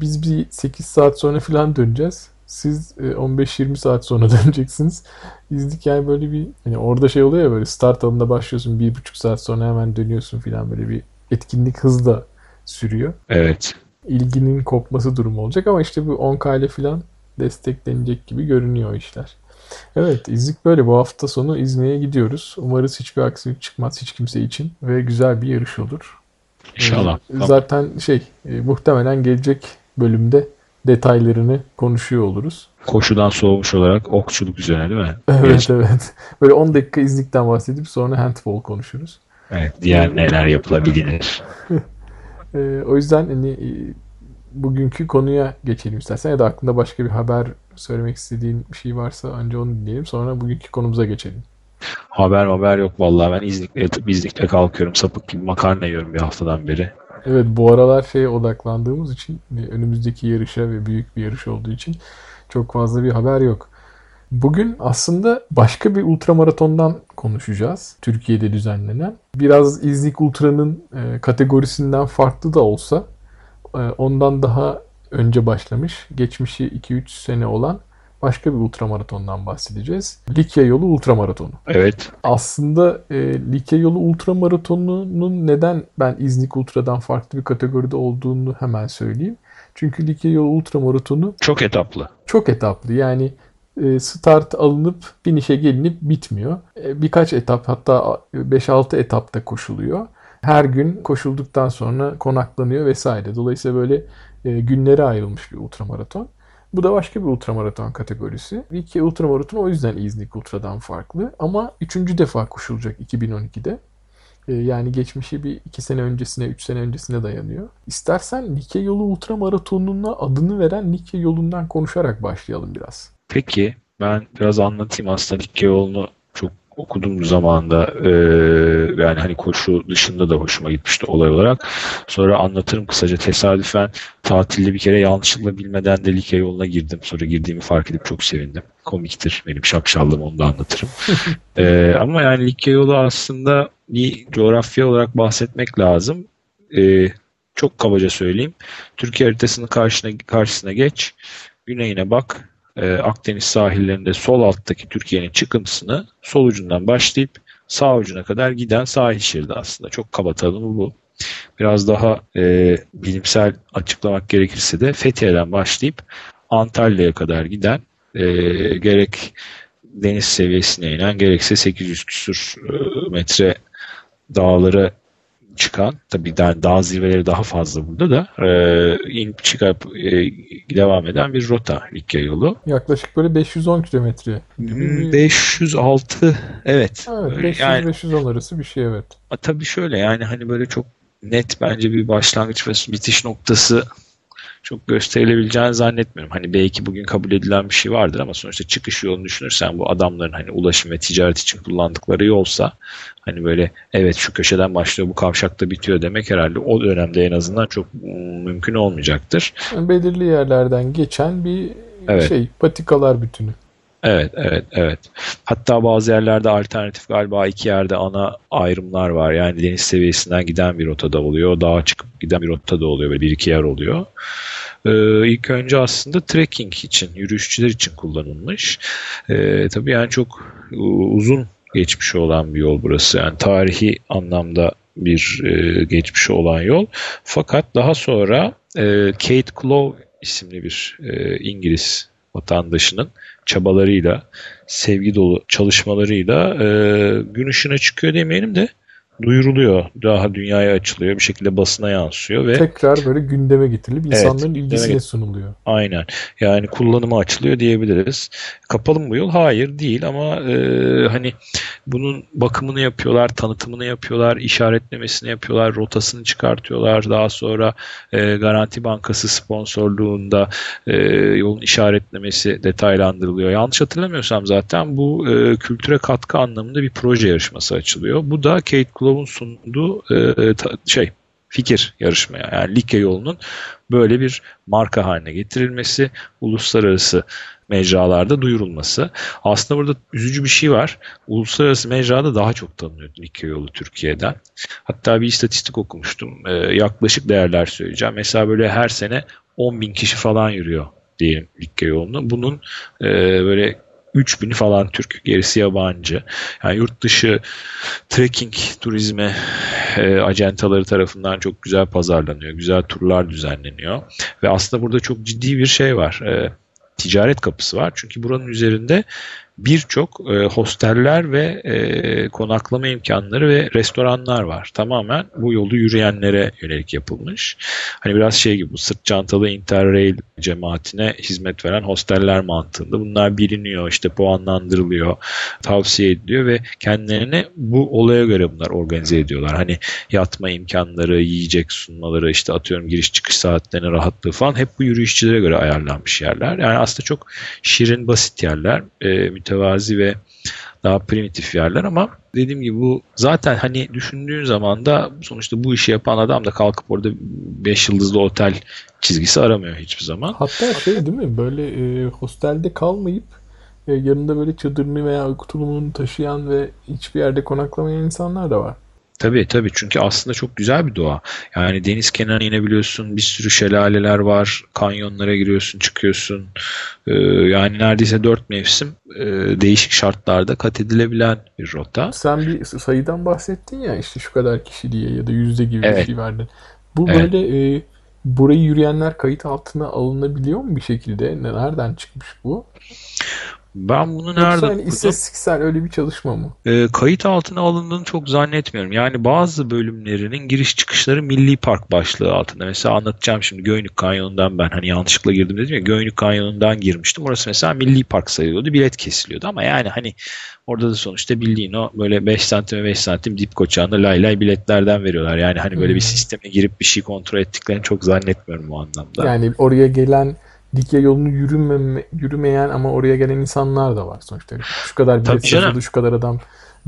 biz 0.00 0.22
bir 0.22 0.46
8 0.50 0.86
saat 0.86 1.20
sonra 1.20 1.40
falan 1.40 1.76
döneceğiz. 1.76 2.28
Siz 2.46 2.94
e, 2.98 3.02
15-20 3.02 3.76
saat 3.76 4.04
sonra 4.04 4.30
döneceksiniz. 4.44 5.04
İznik 5.50 5.86
yani 5.86 6.06
böyle 6.06 6.32
bir 6.32 6.46
hani 6.64 6.78
orada 6.78 7.08
şey 7.08 7.22
oluyor 7.22 7.44
ya 7.44 7.50
böyle 7.50 7.64
start 7.64 8.04
alanında 8.04 8.28
başlıyorsun 8.28 8.80
bir 8.80 8.94
buçuk 8.94 9.16
saat 9.16 9.42
sonra 9.42 9.68
hemen 9.68 9.96
dönüyorsun 9.96 10.40
falan 10.40 10.70
böyle 10.70 10.88
bir 10.88 11.02
etkinlik 11.30 11.78
hızla 11.78 12.24
sürüyor. 12.64 13.12
Evet. 13.28 13.74
İlginin 14.06 14.64
kopması 14.64 15.16
durumu 15.16 15.40
olacak 15.40 15.66
ama 15.66 15.80
işte 15.80 16.06
bu 16.06 16.12
10K 16.12 16.58
ile 16.58 16.68
falan 16.68 17.02
desteklenecek 17.40 18.26
gibi 18.26 18.46
görünüyor 18.46 18.94
işler. 18.94 19.36
Evet, 19.96 20.28
İznik 20.28 20.64
böyle. 20.64 20.86
Bu 20.86 20.96
hafta 20.96 21.28
sonu 21.28 21.58
İznik'e 21.58 21.98
gidiyoruz. 21.98 22.54
Umarız 22.58 23.00
hiçbir 23.00 23.22
aksilik 23.22 23.62
çıkmaz 23.62 24.02
hiç 24.02 24.12
kimse 24.12 24.40
için 24.40 24.72
ve 24.82 25.00
güzel 25.00 25.42
bir 25.42 25.48
yarış 25.48 25.78
olur. 25.78 26.18
İnşallah. 26.76 27.18
Ee, 27.18 27.46
zaten 27.46 27.98
şey, 27.98 28.22
e, 28.48 28.60
muhtemelen 28.60 29.22
gelecek 29.22 29.66
bölümde 29.98 30.48
detaylarını 30.86 31.60
konuşuyor 31.76 32.22
oluruz. 32.22 32.68
Koşudan 32.86 33.28
soğumuş 33.28 33.74
olarak 33.74 34.12
okçuluk 34.12 34.58
üzerine 34.58 34.90
değil 34.90 35.00
mi? 35.00 35.16
Evet 35.28 35.52
Geç. 35.52 35.70
evet. 35.70 36.14
Böyle 36.40 36.52
10 36.52 36.74
dakika 36.74 37.00
İznik'ten 37.00 37.48
bahsedip 37.48 37.88
sonra 37.88 38.18
handball 38.18 38.62
konuşuruz. 38.62 39.20
Evet, 39.50 39.72
diğer 39.82 40.16
neler 40.16 40.46
yapılabilir. 40.46 41.42
e, 42.54 42.82
o 42.86 42.96
yüzden 42.96 43.26
hani 43.26 43.50
e, 43.50 43.68
bugünkü 44.62 45.06
konuya 45.06 45.54
geçelim 45.64 45.98
istersen 45.98 46.30
ya 46.30 46.38
da 46.38 46.44
aklında 46.44 46.76
başka 46.76 47.04
bir 47.04 47.10
haber 47.10 47.46
söylemek 47.76 48.16
istediğin 48.16 48.66
bir 48.72 48.76
şey 48.76 48.96
varsa 48.96 49.28
önce 49.28 49.58
onu 49.58 49.70
dinleyelim 49.70 50.06
sonra 50.06 50.40
bugünkü 50.40 50.70
konumuza 50.70 51.04
geçelim. 51.04 51.42
Haber 52.08 52.46
haber 52.46 52.78
yok 52.78 52.92
vallahi 52.98 53.32
ben 53.32 53.46
İznik'le, 53.46 54.08
İznik'le 54.08 54.48
kalkıyorum 54.48 54.94
sapık 54.94 55.28
gibi 55.28 55.44
makarna 55.44 55.86
yiyorum 55.86 56.14
bir 56.14 56.20
haftadan 56.20 56.68
beri. 56.68 56.92
Evet 57.26 57.46
bu 57.48 57.72
aralar 57.72 58.02
şeye 58.02 58.28
odaklandığımız 58.28 59.12
için 59.12 59.40
hani 59.48 59.66
önümüzdeki 59.66 60.26
yarışa 60.26 60.70
ve 60.70 60.86
büyük 60.86 61.16
bir 61.16 61.22
yarış 61.22 61.48
olduğu 61.48 61.72
için 61.72 61.96
çok 62.48 62.72
fazla 62.72 63.02
bir 63.02 63.12
haber 63.12 63.40
yok. 63.40 63.68
Bugün 64.32 64.76
aslında 64.80 65.42
başka 65.50 65.96
bir 65.96 66.02
ultramaratondan 66.02 66.96
konuşacağız. 67.16 67.96
Türkiye'de 68.02 68.52
düzenlenen. 68.52 69.16
Biraz 69.34 69.84
İznik 69.84 70.20
Ultra'nın 70.20 70.82
e, 70.94 71.18
kategorisinden 71.20 72.06
farklı 72.06 72.54
da 72.54 72.60
olsa 72.60 73.04
ondan 73.98 74.42
daha 74.42 74.78
önce 75.10 75.46
başlamış. 75.46 76.06
Geçmişi 76.14 76.68
2-3 76.68 77.08
sene 77.08 77.46
olan 77.46 77.80
başka 78.22 78.52
bir 78.52 78.58
ultramaratondan 78.58 79.46
bahsedeceğiz. 79.46 80.20
Likya 80.36 80.64
yolu 80.64 80.86
ultramaratonu. 80.86 81.52
Evet. 81.66 82.10
Aslında 82.22 83.00
e, 83.10 83.16
Likya 83.52 83.78
yolu 83.78 83.98
ultramaratonunun 83.98 85.46
neden 85.46 85.84
ben 85.98 86.16
İznik 86.18 86.56
Ultra'dan 86.56 87.00
farklı 87.00 87.38
bir 87.38 87.44
kategoride 87.44 87.96
olduğunu 87.96 88.54
hemen 88.58 88.86
söyleyeyim. 88.86 89.36
Çünkü 89.74 90.06
Likya 90.06 90.30
yolu 90.30 90.48
ultramaratonu 90.48 91.34
çok 91.40 91.62
etaplı. 91.62 92.08
Çok 92.26 92.48
etaplı. 92.48 92.92
Yani 92.92 93.32
e, 93.82 94.00
start 94.00 94.54
alınıp 94.54 94.96
finish'e 95.22 95.56
gelinip 95.56 95.96
bitmiyor. 96.00 96.58
E, 96.84 97.02
birkaç 97.02 97.32
etap 97.32 97.68
hatta 97.68 98.20
5-6 98.34 98.96
etapta 98.96 99.44
koşuluyor. 99.44 100.06
Her 100.42 100.64
gün 100.64 101.02
koşulduktan 101.02 101.68
sonra 101.68 102.18
konaklanıyor 102.18 102.86
vesaire. 102.86 103.34
Dolayısıyla 103.34 103.76
böyle 103.76 104.02
e, 104.44 104.60
günlere 104.60 105.02
ayrılmış 105.02 105.52
bir 105.52 105.56
ultramaraton. 105.56 106.28
Bu 106.72 106.82
da 106.82 106.92
başka 106.92 107.20
bir 107.20 107.26
ultramaraton 107.26 107.92
kategorisi. 107.92 108.62
Wiki 108.68 109.02
ultramaraton 109.02 109.58
o 109.58 109.68
yüzden 109.68 109.96
İznik 109.96 110.36
Ultra'dan 110.36 110.78
farklı. 110.78 111.34
Ama 111.38 111.72
üçüncü 111.80 112.18
defa 112.18 112.46
koşulacak 112.46 113.00
2012'de. 113.00 113.78
Yani 114.48 114.92
geçmişi 114.92 115.44
bir 115.44 115.60
iki 115.66 115.82
sene 115.82 116.02
öncesine, 116.02 116.44
üç 116.44 116.62
sene 116.62 116.80
öncesine 116.80 117.22
dayanıyor. 117.22 117.68
İstersen 117.86 118.56
Likya 118.56 118.82
yolu 118.82 119.02
ultramaratonuna 119.02 120.12
adını 120.12 120.58
veren 120.58 120.92
Likya 120.92 121.20
yolundan 121.20 121.68
konuşarak 121.68 122.22
başlayalım 122.22 122.74
biraz. 122.74 123.12
Peki 123.28 123.76
ben 124.00 124.26
biraz 124.40 124.60
anlatayım 124.60 125.12
aslında 125.12 125.42
Likya 125.42 125.68
yolunu 125.68 126.08
çok 126.34 126.52
okudum 126.78 127.24
zamanında 127.24 127.94
ee, 128.04 128.10
yani 129.02 129.20
hani 129.20 129.34
koşu 129.34 129.84
dışında 129.88 130.30
da 130.30 130.34
hoşuma 130.34 130.70
gitmişti 130.70 131.06
olay 131.06 131.30
olarak. 131.30 131.68
Sonra 132.06 132.38
anlatırım 132.38 132.86
kısaca 132.86 133.16
tesadüfen 133.16 133.90
tatilde 134.22 134.74
bir 134.74 134.78
kere 134.78 135.00
yanlışlıkla 135.00 135.58
bilmeden 135.58 136.04
de 136.04 136.16
Likya 136.16 136.38
yoluna 136.38 136.66
girdim. 136.66 137.00
Sonra 137.02 137.24
girdiğimi 137.24 137.60
fark 137.60 137.90
edip 137.90 138.04
çok 138.04 138.24
sevindim. 138.24 138.62
Komiktir 138.84 139.42
benim 139.46 139.64
şapşallığım 139.64 140.22
onu 140.22 140.38
da 140.38 140.44
anlatırım. 140.44 140.88
ee, 141.56 141.94
ama 142.00 142.22
yani 142.22 142.46
Likya 142.46 142.72
yolu 142.72 142.96
aslında 142.96 143.70
bir 143.88 144.26
coğrafya 144.30 144.86
olarak 144.88 145.16
bahsetmek 145.16 145.78
lazım. 145.78 146.26
Ee, 146.76 147.08
çok 147.54 147.78
kabaca 147.78 148.10
söyleyeyim. 148.10 148.54
Türkiye 148.96 149.28
haritasının 149.28 149.66
karşısına, 149.66 150.12
karşısına 150.26 150.72
geç. 150.72 151.14
Güneyine 151.66 152.10
bak 152.10 152.48
e, 152.78 152.92
Akdeniz 152.92 153.44
sahillerinde 153.44 154.12
sol 154.12 154.42
alttaki 154.42 154.88
Türkiye'nin 154.88 155.30
çıkıntısını 155.30 156.06
sol 156.22 156.46
ucundan 156.46 156.86
başlayıp 156.86 157.30
sağ 157.68 157.96
ucuna 157.96 158.22
kadar 158.22 158.50
giden 158.50 158.84
sahil 158.84 159.18
şeridi 159.18 159.52
aslında. 159.52 159.90
Çok 159.90 160.12
kaba 160.12 160.34
tanımı 160.34 160.78
bu. 160.78 160.92
Biraz 161.58 161.88
daha 161.88 162.20
e, 162.36 162.76
bilimsel 162.94 163.54
açıklamak 163.74 164.28
gerekirse 164.28 164.80
de 164.80 164.92
Fethiye'den 164.92 165.52
başlayıp 165.52 166.02
Antalya'ya 166.50 167.12
kadar 167.12 167.44
giden 167.44 167.80
e, 168.14 168.24
gerek 168.78 169.34
deniz 169.84 170.24
seviyesine 170.24 170.92
inen 170.92 171.18
gerekse 171.18 171.56
800 171.56 172.04
küsur 172.04 172.54
e, 172.68 172.74
metre 173.10 173.54
dağlara 174.34 174.92
çıkan 175.58 175.94
tabii 176.08 176.36
daha, 176.36 176.62
dağ 176.62 176.82
zirveleri 176.82 177.26
daha 177.26 177.42
fazla 177.42 177.88
burada 177.88 178.10
da 178.10 178.46
e, 178.46 179.10
inip 179.10 179.44
çıkıp 179.44 179.86
e, 179.96 180.10
devam 180.76 181.06
eden 181.06 181.34
bir 181.34 181.48
rota 181.48 181.82
Likya 181.94 182.20
yolu. 182.20 182.56
Yaklaşık 182.66 183.16
böyle 183.16 183.34
510 183.34 183.82
kilometre. 183.82 184.42
506 184.58 186.26
hmm, 186.26 186.34
evet. 186.64 187.06
Evet 187.08 187.58
500-510 187.58 188.12
yani, 188.12 188.28
arası 188.28 188.58
bir 188.58 188.64
şey 188.64 188.84
evet. 188.84 189.04
Tabii 189.42 189.64
şöyle 189.64 189.98
yani 189.98 190.24
hani 190.24 190.48
böyle 190.48 190.66
çok 190.66 190.86
net 191.22 191.60
bence 191.60 191.92
bir 191.92 192.08
başlangıç 192.08 192.68
ve 192.68 192.72
bitiş 192.92 193.24
noktası 193.24 193.84
çok 194.62 194.86
gösterilebileceğini 194.86 195.74
zannetmiyorum. 195.74 196.32
Hani 196.32 196.52
belki 196.52 196.86
bugün 196.86 197.04
kabul 197.04 197.32
edilen 197.32 197.68
bir 197.68 197.74
şey 197.74 197.92
vardır 197.92 198.20
ama 198.20 198.34
sonuçta 198.34 198.64
çıkış 198.64 199.04
yolunu 199.04 199.24
düşünürsen 199.24 199.78
bu 199.78 199.90
adamların 199.90 200.32
hani 200.32 200.50
ulaşım 200.50 200.90
ve 200.90 200.98
ticaret 200.98 201.38
için 201.38 201.62
kullandıkları 201.62 202.24
yolsa 202.24 202.72
hani 203.20 203.44
böyle 203.44 203.70
evet 203.92 204.16
şu 204.16 204.32
köşeden 204.32 204.74
başlıyor 204.74 205.08
bu 205.08 205.14
kavşakta 205.14 205.70
bitiyor 205.70 206.02
demek 206.02 206.30
herhalde 206.30 206.58
o 206.58 206.80
dönemde 206.80 207.24
en 207.24 207.32
azından 207.32 207.66
çok 207.66 207.94
mümkün 208.44 208.74
olmayacaktır. 208.74 209.52
belirli 209.76 210.24
yerlerden 210.24 210.92
geçen 210.92 211.44
bir 211.44 211.70
evet. 212.08 212.28
şey 212.28 212.48
patikalar 212.58 213.22
bütünü. 213.22 213.50
Evet, 214.02 214.32
evet, 214.36 214.64
evet. 214.72 214.98
Hatta 215.44 215.82
bazı 215.82 216.12
yerlerde 216.12 216.48
alternatif 216.48 217.08
galiba 217.08 217.46
iki 217.46 217.68
yerde 217.68 217.96
ana 217.96 218.36
ayrımlar 218.50 219.10
var. 219.10 219.32
Yani 219.32 219.62
deniz 219.62 219.80
seviyesinden 219.80 220.46
giden 220.46 220.78
bir 220.78 220.86
rotada 220.86 221.18
oluyor. 221.20 221.60
Dağa 221.60 221.84
çıkıp 221.84 222.20
giden 222.20 222.42
bir 222.42 222.48
rotada 222.48 222.86
oluyor. 222.86 223.10
Böyle 223.10 223.20
bir 223.20 223.30
iki 223.30 223.50
yer 223.50 223.62
oluyor. 223.62 224.06
Ee, 224.86 225.28
ilk 225.28 225.50
önce 225.50 225.78
aslında 225.78 226.20
trekking 226.20 226.74
için, 226.74 227.10
yürüyüşçüler 227.14 227.68
için 227.68 227.94
kullanılmış. 227.96 228.78
Ee, 229.28 229.68
tabii 229.68 229.90
yani 229.90 230.10
çok 230.10 230.54
uzun 231.12 231.46
geçmiş 231.74 232.14
olan 232.14 232.54
bir 232.54 232.60
yol 232.60 232.82
burası. 232.82 233.18
Yani 233.18 233.38
tarihi 233.38 233.96
anlamda 234.08 234.72
bir 234.96 235.40
e, 235.44 235.84
geçmişi 235.84 236.32
olan 236.32 236.62
yol. 236.62 236.86
Fakat 237.24 237.64
daha 237.74 237.94
sonra 237.94 238.52
e, 238.76 239.12
Kate 239.12 239.52
Clow 239.62 240.04
isimli 240.22 240.62
bir 240.62 240.98
e, 241.02 241.38
İngiliz 241.38 242.08
vatandaşının 242.34 243.10
çabalarıyla, 243.48 244.22
sevgi 244.66 245.14
dolu 245.14 245.44
çalışmalarıyla 245.48 246.54
e, 246.54 246.66
gün 247.22 247.48
ışığına 247.48 247.78
çıkıyor 247.78 248.14
demeyelim 248.14 248.54
de 248.54 248.68
duyuruluyor. 249.22 249.84
Daha 250.02 250.34
dünyaya 250.34 250.74
açılıyor. 250.74 251.16
Bir 251.16 251.22
şekilde 251.22 251.56
basına 251.56 251.90
yansıyor 251.90 252.46
ve 252.46 252.58
tekrar 252.58 253.06
böyle 253.06 253.20
gündeme 253.20 253.68
getirilip 253.68 254.06
insanların 254.06 254.54
evet, 254.54 254.56
ilgisine 254.56 254.92
evet. 254.92 255.02
sunuluyor. 255.02 255.54
Aynen. 255.66 256.04
Yani 256.40 256.66
kullanıma 256.66 257.18
açılıyor 257.18 257.58
diyebiliriz. 257.58 258.30
Kapalı 258.68 259.00
mı 259.00 259.10
bu 259.10 259.16
yol? 259.16 259.30
Hayır 259.30 259.78
değil 259.78 260.06
ama 260.06 260.36
e, 260.36 261.08
hani 261.08 261.32
bunun 261.86 262.24
bakımını 262.34 262.80
yapıyorlar, 262.80 263.28
tanıtımını 263.28 263.84
yapıyorlar, 263.84 264.36
işaretlemesini 264.36 265.30
yapıyorlar, 265.30 265.74
rotasını 265.74 266.24
çıkartıyorlar. 266.24 267.10
Daha 267.10 267.28
sonra 267.28 267.74
e, 268.12 268.36
Garanti 268.36 268.84
Bankası 268.84 269.28
sponsorluğunda 269.28 270.48
e, 270.86 270.96
yolun 271.16 271.60
işaretlemesi 271.60 272.62
detaylandırılıyor. 272.62 273.50
Yanlış 273.50 273.80
hatırlamıyorsam 273.80 274.46
zaten 274.46 274.96
bu 274.96 275.28
e, 275.28 275.56
kültüre 275.56 275.98
katkı 275.98 276.38
anlamında 276.38 276.82
bir 276.82 276.90
proje 276.90 277.28
yarışması 277.28 277.74
açılıyor. 277.74 278.20
Bu 278.24 278.42
da 278.42 278.54
Kate 278.54 278.84
Glow'un 279.08 279.24
sunduğu 279.24 280.04
e, 280.14 280.54
ta, 280.54 280.70
şey 280.86 281.10
fikir 281.48 281.94
yarışmaya 282.00 282.50
yani 282.52 282.76
Likya 282.76 283.00
yolunun 283.00 283.38
böyle 283.90 284.20
bir 284.20 284.42
marka 284.66 285.04
haline 285.04 285.32
getirilmesi, 285.32 286.10
uluslararası 286.40 287.22
mecralarda 287.68 288.42
duyurulması. 288.42 289.10
Aslında 289.44 289.80
burada 289.80 289.98
üzücü 290.12 290.44
bir 290.44 290.48
şey 290.48 290.70
var. 290.70 290.98
Uluslararası 291.26 291.88
mecrada 291.88 292.34
daha 292.34 292.52
çok 292.52 292.76
tanınıyor 292.76 293.10
Likya 293.20 293.50
yolu 293.50 293.66
Türkiye'den. 293.66 294.34
Hatta 294.84 295.20
bir 295.20 295.26
istatistik 295.26 295.78
okumuştum. 295.78 296.46
Ee, 296.46 296.52
yaklaşık 296.52 297.28
değerler 297.28 297.66
söyleyeceğim. 297.66 298.14
Mesela 298.14 298.48
böyle 298.48 298.68
her 298.68 298.88
sene 298.88 299.24
10 299.56 299.80
bin 299.80 299.92
kişi 299.92 300.16
falan 300.16 300.50
yürüyor 300.50 300.86
diyelim 301.18 301.48
Likya 301.60 301.88
yolunu. 301.88 302.30
Bunun 302.30 302.60
e, 303.00 303.04
böyle 303.44 303.80
3000 304.14 304.50
falan 304.50 304.88
Türk, 304.88 305.20
gerisi 305.24 305.60
yabancı. 305.60 306.22
Yani 306.64 306.76
yurt 306.76 307.02
dışı 307.02 307.40
trekking 308.08 308.54
turizme 308.80 309.34
e, 309.96 310.18
acentaları 310.20 310.84
tarafından 310.84 311.38
çok 311.38 311.62
güzel 311.62 311.86
pazarlanıyor. 311.86 312.52
Güzel 312.52 312.82
turlar 312.82 313.30
düzenleniyor. 313.30 314.02
Ve 314.42 314.48
aslında 314.48 314.82
burada 314.82 315.00
çok 315.00 315.22
ciddi 315.22 315.58
bir 315.58 315.66
şey 315.66 315.96
var. 315.96 316.20
E, 316.20 316.52
ticaret 316.96 317.40
kapısı 317.40 317.76
var. 317.76 317.92
Çünkü 317.94 318.22
buranın 318.22 318.46
üzerinde 318.46 319.04
birçok 319.58 320.20
e, 320.30 320.44
hosteller 320.44 321.32
ve 321.32 321.60
e, 321.64 322.28
konaklama 322.28 322.88
imkanları 322.88 323.48
ve 323.48 323.68
restoranlar 323.74 324.42
var. 324.42 324.70
Tamamen 324.74 325.24
bu 325.36 325.52
yolu 325.52 325.76
yürüyenlere 325.76 326.50
yönelik 326.62 326.94
yapılmış. 326.94 327.56
Hani 328.00 328.14
biraz 328.14 328.34
şey 328.34 328.56
gibi 328.56 328.72
bu 328.72 328.78
sırt 328.78 329.04
çantalı 329.04 329.48
interrail 329.48 330.16
cemaatine 330.40 331.14
hizmet 331.22 331.64
veren 331.64 331.82
hosteller 331.82 332.40
mantığında. 332.40 333.00
Bunlar 333.00 333.38
biliniyor, 333.38 333.88
işte 333.88 334.08
puanlandırılıyor, 334.08 335.16
tavsiye 335.62 336.10
ediliyor 336.10 336.46
ve 336.46 336.58
kendilerini 336.80 337.44
bu 337.56 338.00
olaya 338.00 338.24
göre 338.24 338.52
bunlar 338.52 338.70
organize 338.70 339.18
ediyorlar. 339.18 339.56
Hani 339.56 339.78
yatma 340.12 340.50
imkanları, 340.50 341.22
yiyecek 341.22 341.72
sunmaları, 341.72 342.30
işte 342.30 342.52
atıyorum 342.52 342.88
giriş 342.88 343.12
çıkış 343.12 343.36
saatlerine 343.36 343.90
rahatlığı 343.90 344.32
falan 344.32 344.58
hep 344.58 344.68
bu 344.78 344.82
yürüyüşçülere 344.82 345.40
göre 345.40 345.56
ayarlanmış 345.56 346.22
yerler. 346.22 346.58
Yani 346.58 346.78
aslında 346.78 347.04
çok 347.04 347.26
şirin, 347.62 348.06
basit 348.06 348.42
yerler. 348.42 348.82
E, 349.00 349.34
mütevazi 349.48 349.98
ve 349.98 350.14
daha 350.84 350.98
primitif 350.98 351.54
yerler 351.54 351.84
ama 351.84 352.08
dediğim 352.34 352.60
gibi 352.60 352.80
bu 352.80 353.02
zaten 353.16 353.56
hani 353.56 353.88
düşündüğün 353.94 354.44
zaman 354.44 354.86
da 354.86 355.10
sonuçta 355.22 355.64
bu 355.64 355.74
işi 355.74 355.92
yapan 355.92 356.18
adam 356.18 356.44
da 356.44 356.50
kalkıp 356.50 356.90
orada 356.90 357.08
5 357.64 357.88
yıldızlı 357.88 358.20
otel 358.20 358.54
çizgisi 359.00 359.40
aramıyor 359.40 359.76
hiçbir 359.76 360.04
zaman. 360.04 360.32
Hatta 360.32 360.74
şey 360.74 361.06
değil 361.06 361.16
mi 361.16 361.36
böyle 361.36 361.68
e, 361.68 362.06
hostelde 362.06 362.74
kalmayıp 362.74 363.24
e, 363.88 363.92
yanında 363.92 364.36
böyle 364.36 364.56
çadırını 364.56 365.06
veya 365.06 365.28
uyku 365.28 365.92
taşıyan 365.94 366.50
ve 366.50 366.70
hiçbir 366.88 367.20
yerde 367.20 367.44
konaklamayan 367.44 368.02
insanlar 368.02 368.50
da 368.50 368.60
var. 368.60 368.74
Tabii 369.18 369.46
tabii 369.46 369.70
çünkü 369.74 370.00
aslında 370.00 370.34
çok 370.34 370.56
güzel 370.56 370.86
bir 370.86 370.94
doğa. 370.94 371.20
Yani 371.56 371.84
deniz 371.84 372.10
kenarına 372.10 372.44
inebiliyorsun, 372.44 373.16
bir 373.16 373.22
sürü 373.22 373.50
şelaleler 373.50 374.18
var, 374.18 374.62
kanyonlara 374.74 375.36
giriyorsun, 375.36 375.78
çıkıyorsun. 375.78 376.46
Ee, 377.06 377.12
yani 377.48 377.78
neredeyse 377.78 378.24
dört 378.24 378.50
mevsim 378.50 378.92
e, 379.16 379.24
değişik 379.60 379.92
şartlarda 379.92 380.54
kat 380.54 380.80
edilebilen 380.80 381.38
bir 381.58 381.72
rota. 381.74 382.12
Sen 382.12 382.46
bir 382.46 382.64
sayıdan 382.64 383.24
bahsettin 383.24 383.80
ya 383.80 383.96
işte 383.96 384.20
şu 384.20 384.32
kadar 384.32 384.64
kişi 384.64 384.92
diye 384.92 385.10
ya 385.10 385.26
da 385.26 385.32
yüzde 385.32 385.64
gibi 385.64 385.86
Evet. 385.86 385.98
bir 385.98 386.06
şey 386.06 386.16
verdin. 386.16 386.48
Bu 386.96 387.10
Evet. 387.10 387.32
böyle 387.32 387.74
e, 387.76 387.82
burayı 388.24 388.60
yürüyenler 388.60 389.16
kayıt 389.16 389.46
altına 389.46 389.86
alınabiliyor 389.86 390.60
mu 390.60 390.76
bir 390.76 390.80
şekilde? 390.80 391.42
Nereden 391.42 391.94
çıkmış 391.94 392.26
bu? 392.44 392.66
Ben 393.74 394.14
bunu 394.14 394.34
Yoksa 394.40 394.42
nerede 394.42 394.66
hani 394.66 394.84
okudum? 394.88 394.88
istatistiksel 394.88 395.62
öyle 395.62 395.84
bir 395.84 395.88
çalışma 395.90 396.36
mı? 396.36 396.56
Ee, 396.66 396.88
kayıt 396.92 397.26
altına 397.26 397.60
alındığını 397.60 398.04
çok 398.04 398.28
zannetmiyorum. 398.28 398.92
Yani 398.92 399.24
bazı 399.24 399.70
bölümlerinin 399.70 400.48
giriş 400.48 400.76
çıkışları 400.76 401.22
Milli 401.22 401.56
Park 401.56 401.92
başlığı 401.92 402.32
altında. 402.32 402.64
Mesela 402.66 402.94
anlatacağım 402.96 403.42
şimdi 403.42 403.62
Göynük 403.62 403.96
Kanyonu'ndan 403.96 404.58
ben 404.58 404.68
hani 404.68 404.88
yanlışlıkla 404.88 405.32
girdim 405.32 405.56
dedim 405.56 405.74
ya 405.74 405.80
Göynük 405.80 406.16
Kanyonu'ndan 406.16 406.80
girmiştim. 406.80 407.24
Orası 407.24 407.50
mesela 407.50 407.74
Milli 407.74 408.04
Park 408.04 408.30
sayılıyordu. 408.30 408.72
Bilet 408.72 408.96
kesiliyordu 408.96 409.46
ama 409.48 409.62
yani 409.64 409.88
hani 409.88 410.14
orada 410.66 410.90
da 410.90 410.94
sonuçta 410.94 411.40
bildiğin 411.40 411.72
o 411.72 411.90
böyle 411.94 412.26
5 412.26 412.42
santim 412.44 412.78
ve 412.78 412.84
5 412.84 412.98
santim 413.00 413.38
dip 413.38 413.54
koçağında 413.56 413.96
lay 414.02 414.22
lay 414.22 414.40
biletlerden 414.40 415.04
veriyorlar. 415.04 415.36
Yani 415.36 415.58
hani 415.60 415.76
böyle 415.80 415.94
bir 415.94 416.00
Hmm. 416.00 416.00
sisteme 416.00 416.48
girip 416.52 416.80
bir 416.80 416.84
şey 416.84 417.02
kontrol 417.02 417.38
ettiklerini 417.38 417.82
çok 417.82 418.04
zannetmiyorum 418.04 418.68
bu 418.68 418.80
anlamda. 418.80 419.26
Yani 419.26 419.52
oraya 419.58 419.86
gelen 419.86 420.36
dikey 420.76 421.02
yolunu 421.02 421.28
yürümeme, 421.28 422.04
yürümeyen 422.12 422.68
ama 422.68 422.92
oraya 422.92 423.16
gelen 423.16 423.38
insanlar 423.38 423.96
da 423.96 424.06
var 424.06 424.18
sonuçta. 424.20 424.56
Şu 424.62 424.94
kadar 424.94 425.24
bilet 425.24 425.48
satıldı, 425.48 425.82
şu 425.82 425.92
kadar 425.92 426.12
adam 426.12 426.38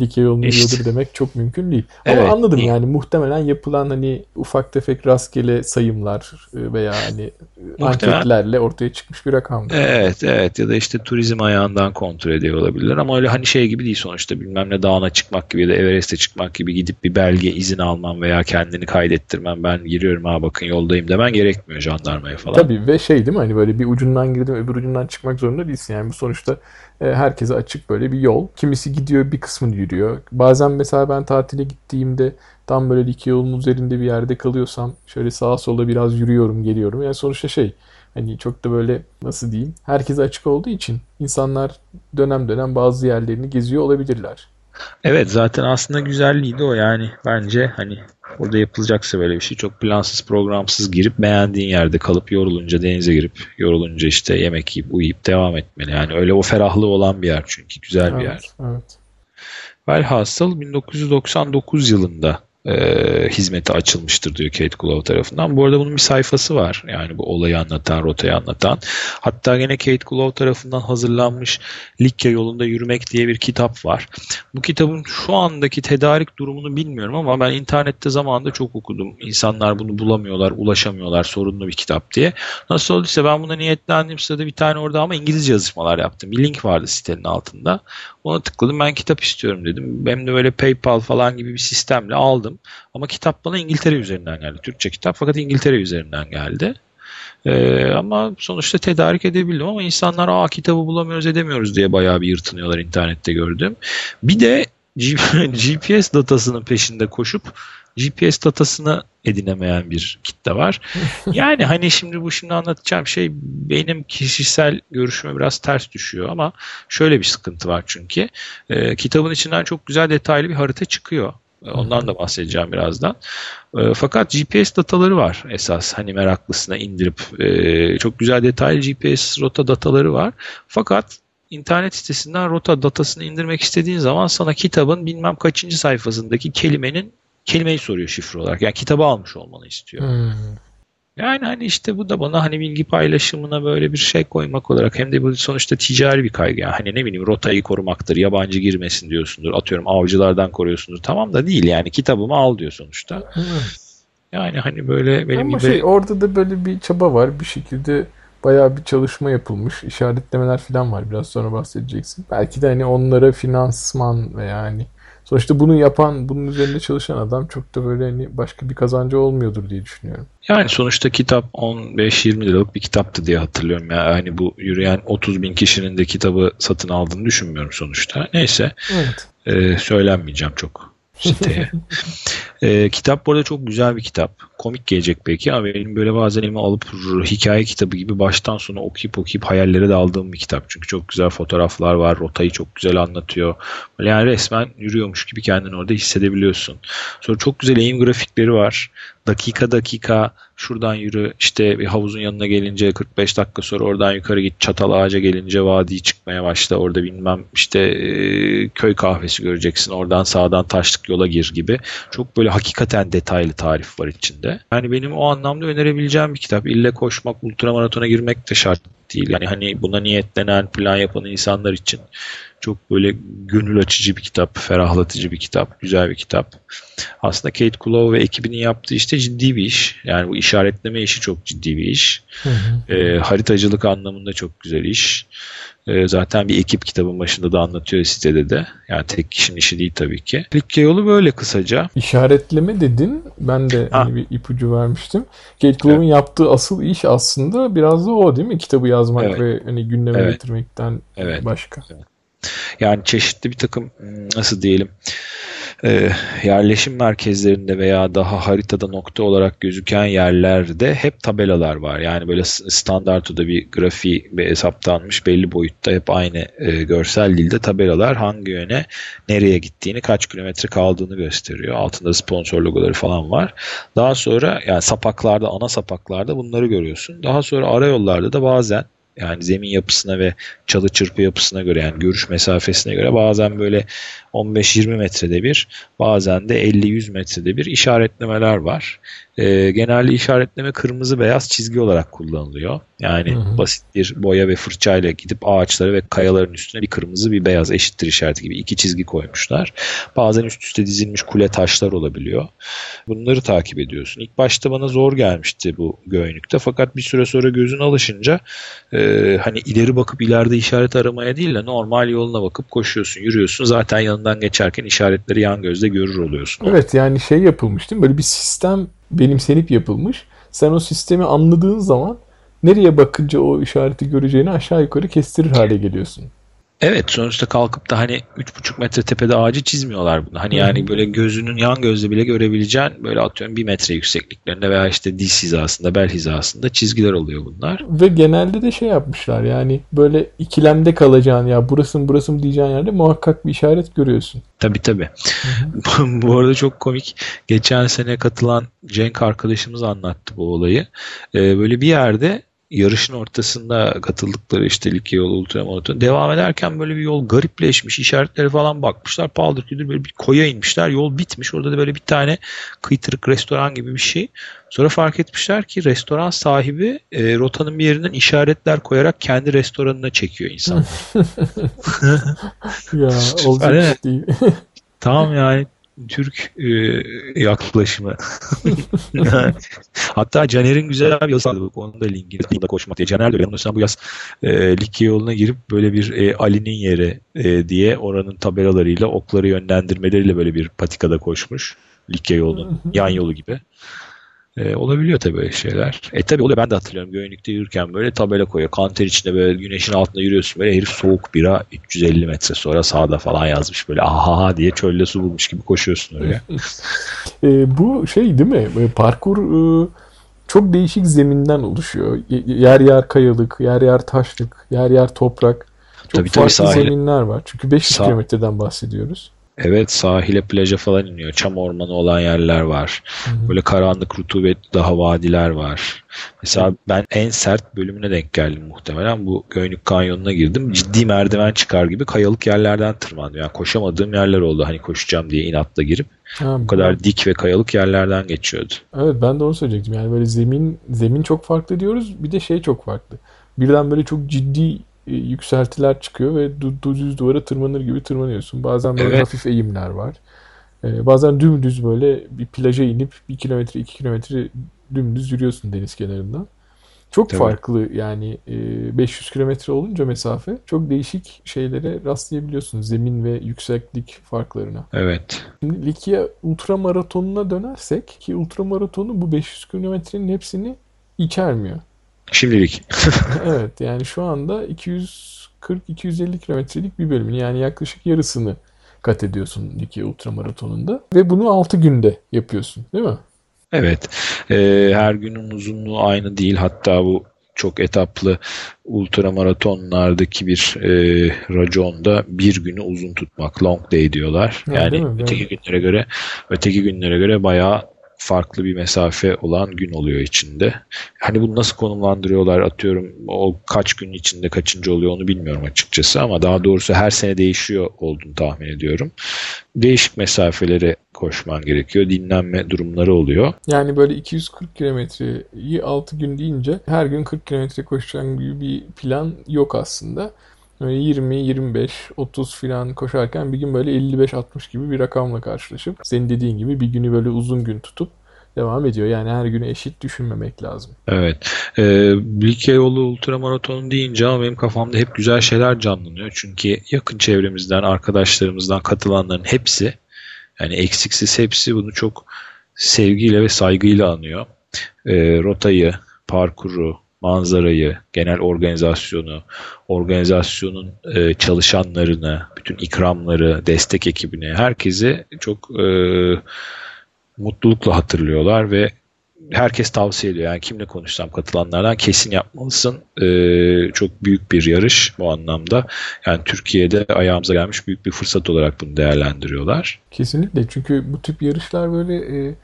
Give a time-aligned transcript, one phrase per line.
[0.00, 0.84] dikey yolunu İşte.
[0.84, 1.84] demek çok mümkün değil.
[2.06, 2.68] Ama Evet, anladım değil.
[2.68, 7.30] yani muhtemelen yapılan hani ufak tefek rastgele sayımlar e, veya hani
[7.78, 9.68] e, anketlerle ortaya çıkmış bir rakam.
[9.70, 13.84] Evet evet ya da işte turizm ayağından kontrol ediyor olabilirler ama öyle hani şey gibi
[13.84, 17.50] değil sonuçta bilmem ne dağına çıkmak gibi ya da Everest'e çıkmak gibi gidip bir belge
[17.52, 22.56] izin alman veya kendini kaydettirmen ben giriyorum ha bakın yoldayım demen gerekmiyor jandarmaya falan.
[22.56, 25.94] Tabii ve şey değil mi hani böyle bir ucundan girdim öbür ucundan çıkmak zorunda değilsin.
[25.94, 26.56] Yani bu sonuçta
[27.00, 28.48] herkese açık böyle bir yol.
[28.56, 30.18] Kimisi gidiyor bir kısmını yürüyor.
[30.32, 32.32] Bazen mesela ben tatile gittiğimde
[32.66, 37.02] tam böyle iki yolun üzerinde bir yerde kalıyorsam şöyle sağa sola biraz yürüyorum geliyorum.
[37.02, 37.74] Yani sonuçta şey
[38.14, 41.80] hani çok da böyle nasıl diyeyim herkese açık olduğu için insanlar
[42.16, 44.48] dönem dönem bazı yerlerini geziyor olabilirler.
[45.04, 47.98] Evet zaten aslında güzelliği de o yani bence hani
[48.38, 53.32] orada yapılacaksa böyle bir şey çok plansız programsız girip beğendiğin yerde kalıp yorulunca denize girip
[53.58, 55.90] yorulunca işte yemek yiyip uyuyup devam etmeli.
[55.90, 58.32] Yani öyle o ferahlığı olan bir yer çünkü güzel bir yer.
[58.32, 58.98] Evet, evet.
[59.88, 65.56] Velhasıl 1999 yılında e, hizmete açılmıştır diyor Kate Glover tarafından.
[65.56, 66.82] Bu arada bunun bir sayfası var.
[66.88, 68.78] Yani bu olayı anlatan, rotayı anlatan.
[69.20, 71.60] Hatta gene Kate Glover tarafından hazırlanmış
[72.00, 74.08] Likya yolunda yürümek diye bir kitap var.
[74.54, 79.16] Bu kitabın şu andaki tedarik durumunu bilmiyorum ama ben internette zamanında çok okudum.
[79.20, 82.32] İnsanlar bunu bulamıyorlar, ulaşamıyorlar sorunlu bir kitap diye.
[82.70, 86.30] Nasıl olduysa ben buna niyetlendiğim sırada bir tane orada ama İngilizce yazışmalar yaptım.
[86.30, 87.80] Bir link vardı sitenin altında.
[88.24, 90.06] Ona tıkladım ben kitap istiyorum dedim.
[90.06, 92.58] Benim de böyle PayPal falan gibi bir sistemle aldım.
[92.94, 94.58] Ama kitap bana İngiltere üzerinden geldi.
[94.62, 96.74] Türkçe kitap fakat İngiltere üzerinden geldi.
[97.44, 102.78] Ee, ama sonuçta tedarik edebildim ama insanlar aa kitabı bulamıyoruz edemiyoruz diye bayağı bir yırtınıyorlar
[102.78, 103.76] internette gördüm.
[104.22, 107.42] Bir de GPS datasının peşinde koşup
[107.96, 110.80] GPS datasını edinemeyen bir kitle var.
[111.32, 116.52] Yani hani şimdi bu şimdi anlatacağım şey benim kişisel görüşüme biraz ters düşüyor ama
[116.88, 118.28] şöyle bir sıkıntı var çünkü.
[118.70, 121.32] Ee, kitabın içinden çok güzel detaylı bir harita çıkıyor.
[121.64, 123.16] Ee, Ondan da bahsedeceğim birazdan.
[123.78, 129.66] Ee, fakat GPS dataları var esas hani meraklısına indirip e, çok güzel detaylı GPS rota
[129.66, 130.34] dataları var.
[130.68, 131.18] Fakat
[131.50, 137.12] internet sitesinden rota datasını indirmek istediğin zaman sana kitabın bilmem kaçıncı sayfasındaki kelimenin
[137.44, 138.62] kelimeyi soruyor şifre olarak.
[138.62, 140.08] Yani kitabı almış olmanı istiyor.
[140.08, 140.32] Hmm.
[141.16, 145.12] Yani hani işte bu da bana hani bilgi paylaşımına böyle bir şey koymak olarak hem
[145.12, 146.60] de bu sonuçta ticari bir kaygı.
[146.60, 149.52] Yani hani ne bileyim rotayı korumaktır, yabancı girmesin diyorsundur.
[149.54, 151.02] Atıyorum avcılardan koruyorsundur.
[151.02, 153.32] Tamam da değil yani kitabımı al diyor sonuçta.
[154.32, 157.40] Yani hani böyle benim Ama gibi şey orada da böyle bir çaba var.
[157.40, 158.06] Bir şekilde
[158.44, 159.84] bayağı bir çalışma yapılmış.
[159.84, 161.10] İşaretlemeler falan var.
[161.10, 162.24] Biraz sonra bahsedeceksin.
[162.30, 164.86] Belki de hani onlara finansman ve yani
[165.24, 169.70] sonuçta bunu yapan, bunun üzerinde çalışan adam çok da böyle hani başka bir kazancı olmuyordur
[169.70, 170.26] diye düşünüyorum.
[170.48, 173.90] yani sonuçta kitap 15-20 liralık bir kitaptı diye hatırlıyorum.
[173.90, 178.28] Yani bu yürüyen 30 bin kişinin de kitabı satın aldığını düşünmüyorum sonuçta.
[178.34, 179.28] Neyse Evet.
[179.46, 180.89] e, söylenmeyeceğim çok
[181.20, 181.70] siteye.
[182.62, 184.32] E, kitap bu arada çok güzel bir kitap.
[184.58, 186.84] Komik gelecek belki ama benim böyle bazen elime alıp
[187.24, 190.64] hikaye kitabı gibi baştan sona okuyup okuyup hayallere daldığım bir kitap.
[190.68, 192.18] Çünkü çok güzel fotoğraflar var.
[192.18, 193.54] Rotayı çok güzel anlatıyor.
[193.98, 196.76] Böyle yani resmen yürüyormuş gibi kendini orada hissedebiliyorsun.
[197.20, 198.90] Sonra çok güzel eğim grafikleri var.
[199.26, 204.60] Dakika dakika şuradan yürü işte bir havuzun yanına gelince 45 dakika sonra oradan yukarı git
[204.60, 207.80] çatal ağaca gelince vadi çıkmaya başla orada bilmem işte
[208.74, 211.78] köy kahvesi göreceksin oradan sağdan taşlık yola gir gibi
[212.10, 214.60] çok böyle hakikaten detaylı tarif var içinde.
[214.72, 216.66] Yani benim o anlamda önerebileceğim bir kitap.
[216.66, 218.80] İlle koşmak, ultramaratona girmek de şart
[219.14, 219.30] değil.
[219.30, 222.00] Yani hani buna niyetlenen, plan yapan insanlar için
[222.60, 223.14] çok böyle
[223.46, 226.54] gönül açıcı bir kitap, ferahlatıcı bir kitap, güzel bir kitap.
[227.22, 229.96] Aslında Kate Kulow ve ekibinin yaptığı işte ciddi bir iş.
[230.04, 232.22] Yani bu işaretleme işi çok ciddi bir iş.
[232.42, 232.94] Hı hı.
[232.94, 235.26] E, haritacılık anlamında çok güzel iş.
[235.86, 238.66] E, zaten bir ekip kitabın başında da anlatıyor sitede de.
[238.88, 240.46] Yani tek kişinin işi değil tabii ki.
[240.54, 241.88] Likke yolu böyle kısaca.
[241.94, 243.24] İşaretleme dedin.
[243.40, 245.24] Ben de hani bir ipucu vermiştim.
[245.62, 246.10] Kate Kulov'un evet.
[246.10, 248.58] yaptığı asıl iş aslında biraz da o değil mi?
[248.58, 249.40] Kitabı yazmak evet.
[249.40, 250.32] ve hani gündeme evet.
[250.32, 251.44] getirmekten evet.
[251.44, 251.82] başka.
[251.90, 252.04] Evet.
[252.80, 253.90] Yani çeşitli bir takım
[254.36, 254.88] nasıl diyelim
[255.84, 256.10] e,
[256.44, 261.98] yerleşim merkezlerinde veya daha haritada nokta olarak gözüken yerlerde hep tabelalar var.
[261.98, 268.16] Yani böyle standart da bir grafiği hesaplanmış belli boyutta hep aynı e, görsel dilde tabelalar
[268.16, 268.86] hangi yöne
[269.28, 271.74] nereye gittiğini kaç kilometre kaldığını gösteriyor.
[271.74, 273.54] Altında sponsor logoları falan var.
[273.96, 277.22] Daha sonra yani sapaklarda ana sapaklarda bunları görüyorsun.
[277.22, 278.84] Daha sonra ara yollarda da bazen
[279.20, 280.34] yani zemin yapısına ve
[280.66, 283.86] çalı çırpı yapısına göre yani görüş mesafesine göre bazen böyle
[284.34, 289.00] 15-20 metrede bir bazen de 50-100 metrede bir işaretlemeler var.
[289.36, 292.80] E, genelde işaretleme kırmızı beyaz çizgi olarak kullanılıyor.
[293.00, 293.58] Yani hı hı.
[293.58, 298.06] basit bir boya ve fırçayla gidip ağaçları ve kayaların üstüne bir kırmızı bir beyaz eşittir
[298.06, 299.72] işareti gibi iki çizgi koymuşlar.
[300.16, 302.48] Bazen üst üste dizilmiş kule taşlar olabiliyor.
[303.08, 304.20] Bunları takip ediyorsun.
[304.20, 308.40] İlk başta bana zor gelmişti bu göynükte fakat bir süre sonra gözün alışınca
[308.92, 313.64] e, hani ileri bakıp ileride işaret aramaya değil de normal yoluna bakıp koşuyorsun, yürüyorsun.
[313.64, 316.66] Zaten yanından geçerken işaretleri yan gözle görür oluyorsun.
[316.66, 318.02] Evet yani şey yapılmış değil mi?
[318.02, 320.24] Böyle bir sistem benimsenip yapılmış.
[320.50, 322.18] Sen o sistemi anladığın zaman
[322.62, 326.24] nereye bakınca o işareti göreceğini aşağı yukarı kestirir hale geliyorsun.
[326.80, 330.40] Evet sonuçta kalkıp da hani 3,5 metre tepede ağacı çizmiyorlar bunu.
[330.40, 335.18] Hani yani böyle gözünün yan gözle bile görebileceğin böyle atıyorum 1 metre yüksekliklerinde veya işte
[335.18, 337.84] diz hizasında bel hizasında çizgiler oluyor bunlar.
[337.88, 342.68] Ve genelde de şey yapmışlar yani böyle ikilemde kalacağın ya burası mı burası mı diyeceğin
[342.68, 344.42] yerde muhakkak bir işaret görüyorsun.
[344.58, 345.08] Tabii tabii.
[345.98, 347.16] bu arada çok komik.
[347.46, 350.86] Geçen sene katılan Cenk arkadaşımız anlattı bu olayı.
[351.34, 357.00] Ee, böyle bir yerde yarışın ortasında katıldıkları işte Likya yolu ultramaraton devam ederken böyle bir
[357.00, 361.78] yol garipleşmiş işaretleri falan bakmışlar paldır küldür böyle bir koya inmişler yol bitmiş orada da
[361.78, 362.38] böyle bir tane
[362.82, 364.28] kıytırık restoran gibi bir şey
[364.70, 370.50] sonra fark etmişler ki restoran sahibi e, rotanın bir yerinden işaretler koyarak kendi restoranına çekiyor
[370.50, 370.86] insanlar.
[372.92, 373.10] ya
[373.46, 374.22] olacak değil.
[375.00, 375.66] Tamam yani
[376.08, 376.68] Türk e,
[377.40, 378.16] yaklaşımı.
[379.94, 381.70] Hatta Caner'in güzel bir yazısı vardı.
[381.74, 383.06] Onun da linki da koşmak diye.
[383.06, 383.46] Caner de öyle.
[383.46, 383.98] Ondan bu yaz
[384.42, 390.36] e, Likya yoluna girip böyle bir e, Ali'nin yeri e, diye oranın tabelalarıyla okları yönlendirmeleriyle
[390.36, 391.76] böyle bir patikada koşmuş.
[392.10, 393.60] Likya yolunun yan yolu gibi.
[394.60, 396.00] E, olabiliyor tabii böyle şeyler.
[396.12, 397.12] E tabii oluyor ben de hatırlıyorum.
[397.12, 398.70] Göynükte yürürken böyle tabela koyuyor.
[398.70, 400.60] Kanter içinde böyle güneşin altında yürüyorsun.
[400.60, 403.88] Böyle herif soğuk bira 350 metre sonra sağda falan yazmış.
[403.88, 406.40] Böyle aha diye çölde su bulmuş gibi koşuyorsun oraya.
[407.44, 408.68] e, bu şey değil mi?
[408.76, 409.88] Böyle parkur e,
[410.48, 412.18] çok değişik zeminden oluşuyor.
[412.46, 415.66] Yer yer kayalık, yer yer taşlık, yer yer toprak.
[416.02, 416.82] Çok tabii, farklı tabii, sahile.
[416.82, 417.42] zeminler var.
[417.44, 418.04] Çünkü 500 Sağ...
[418.04, 419.30] kilometreden bahsediyoruz.
[419.58, 421.32] Evet sahile plaja falan iniyor.
[421.32, 423.02] Çam ormanı olan yerler var.
[423.24, 423.48] Hı-hı.
[423.48, 426.04] Böyle karanlık rutubetli daha vadiler var.
[426.42, 429.26] Mesela ben en sert bölümüne denk geldim muhtemelen.
[429.26, 430.72] Bu Göynük Kanyonu'na girdim.
[430.72, 433.40] Ciddi merdiven çıkar gibi kayalık yerlerden tırmandım.
[433.40, 434.64] Yani koşamadığım yerler oldu.
[434.66, 436.06] Hani koşacağım diye inatla girip.
[436.24, 437.04] Ha, bu kadar ben...
[437.04, 438.74] dik ve kayalık yerlerden geçiyordu.
[438.96, 439.94] Evet ben de onu söyleyecektim.
[439.94, 442.22] Yani böyle zemin zemin çok farklı diyoruz.
[442.22, 443.18] Bir de şey çok farklı.
[443.58, 444.78] Birden böyle çok ciddi
[445.16, 448.64] yükseltiler çıkıyor ve düz duvara tırmanır gibi tırmanıyorsun.
[448.64, 449.20] Bazen böyle evet.
[449.20, 450.16] hafif eğimler var.
[450.84, 454.48] Ee, bazen dümdüz böyle bir plaja inip bir kilometre iki kilometre
[454.94, 456.46] dümdüz yürüyorsun deniz kenarından.
[457.10, 457.38] Çok Tabii.
[457.38, 464.84] farklı yani 500 e, kilometre olunca mesafe çok değişik şeylere rastlayabiliyorsun zemin ve yükseklik farklarına.
[464.92, 465.46] Evet.
[465.60, 470.76] Şimdi Likya ultramaratonuna dönersek ki ultramaratonu bu 500 kilometrenin hepsini
[471.18, 471.80] içermiyor.
[472.32, 472.82] Şimdilik.
[473.44, 478.56] evet yani şu anda 240-250 kilometrelik bir bölümün yani yaklaşık yarısını
[479.02, 481.00] kat ediyorsun Likya ultramaratonunda.
[481.14, 483.18] Ve bunu 6 günde yapıyorsun değil mi?
[483.72, 484.08] Evet.
[484.50, 486.56] Ee, her günün uzunluğu aynı değil.
[486.56, 488.38] Hatta bu çok etaplı
[488.84, 490.90] ultramaratonlardaki bir e,
[491.50, 494.64] raconda bir günü uzun tutmak long day diyorlar.
[494.66, 496.06] Ha, yani öteki günlere göre
[496.50, 497.82] öteki günlere göre bayağı
[498.20, 500.74] farklı bir mesafe olan gün oluyor içinde.
[501.20, 506.42] Hani bunu nasıl konumlandırıyorlar atıyorum o kaç gün içinde kaçıncı oluyor onu bilmiyorum açıkçası ama
[506.42, 509.12] daha doğrusu her sene değişiyor olduğunu tahmin ediyorum.
[509.76, 512.10] Değişik mesafelere koşman gerekiyor.
[512.10, 513.52] Dinlenme durumları oluyor.
[513.66, 519.34] Yani böyle 240 kilometreyi 6 gün deyince her gün 40 kilometre koşacağın gibi bir plan
[519.48, 520.30] yok aslında.
[520.80, 526.28] Böyle 20, 25, 30 falan koşarken bir gün böyle 55-60 gibi bir rakamla karşılaşıp senin
[526.28, 528.10] dediğin gibi bir günü böyle uzun gün tutup
[528.56, 529.06] devam ediyor.
[529.06, 530.92] Yani her günü eşit düşünmemek lazım.
[531.08, 531.36] Evet.
[531.78, 531.82] Ee,
[532.42, 536.32] Likya yolu ultramaratonu deyince ama benim kafamda hep güzel şeyler canlanıyor.
[536.34, 539.94] Çünkü yakın çevremizden, arkadaşlarımızdan katılanların hepsi
[540.60, 542.26] yani eksiksiz hepsi bunu çok
[542.74, 544.46] sevgiyle ve saygıyla anıyor.
[545.06, 545.94] Ee, rotayı,
[546.28, 549.42] parkuru, manzarayı, genel organizasyonu,
[549.88, 555.84] organizasyonun e, çalışanlarını, bütün ikramları, destek ekibini, herkesi çok e,
[557.38, 558.90] mutlulukla hatırlıyorlar ve
[559.50, 560.46] herkes tavsiye ediyor.
[560.46, 562.98] Yani kimle konuşsam katılanlardan kesin yapmalısın.
[563.22, 565.86] Ee, çok büyük bir yarış bu anlamda.
[566.26, 570.00] Yani Türkiye'de ayağımıza gelmiş büyük bir fırsat olarak bunu değerlendiriyorlar.
[570.10, 572.54] Kesinlikle çünkü bu tip yarışlar böyle e,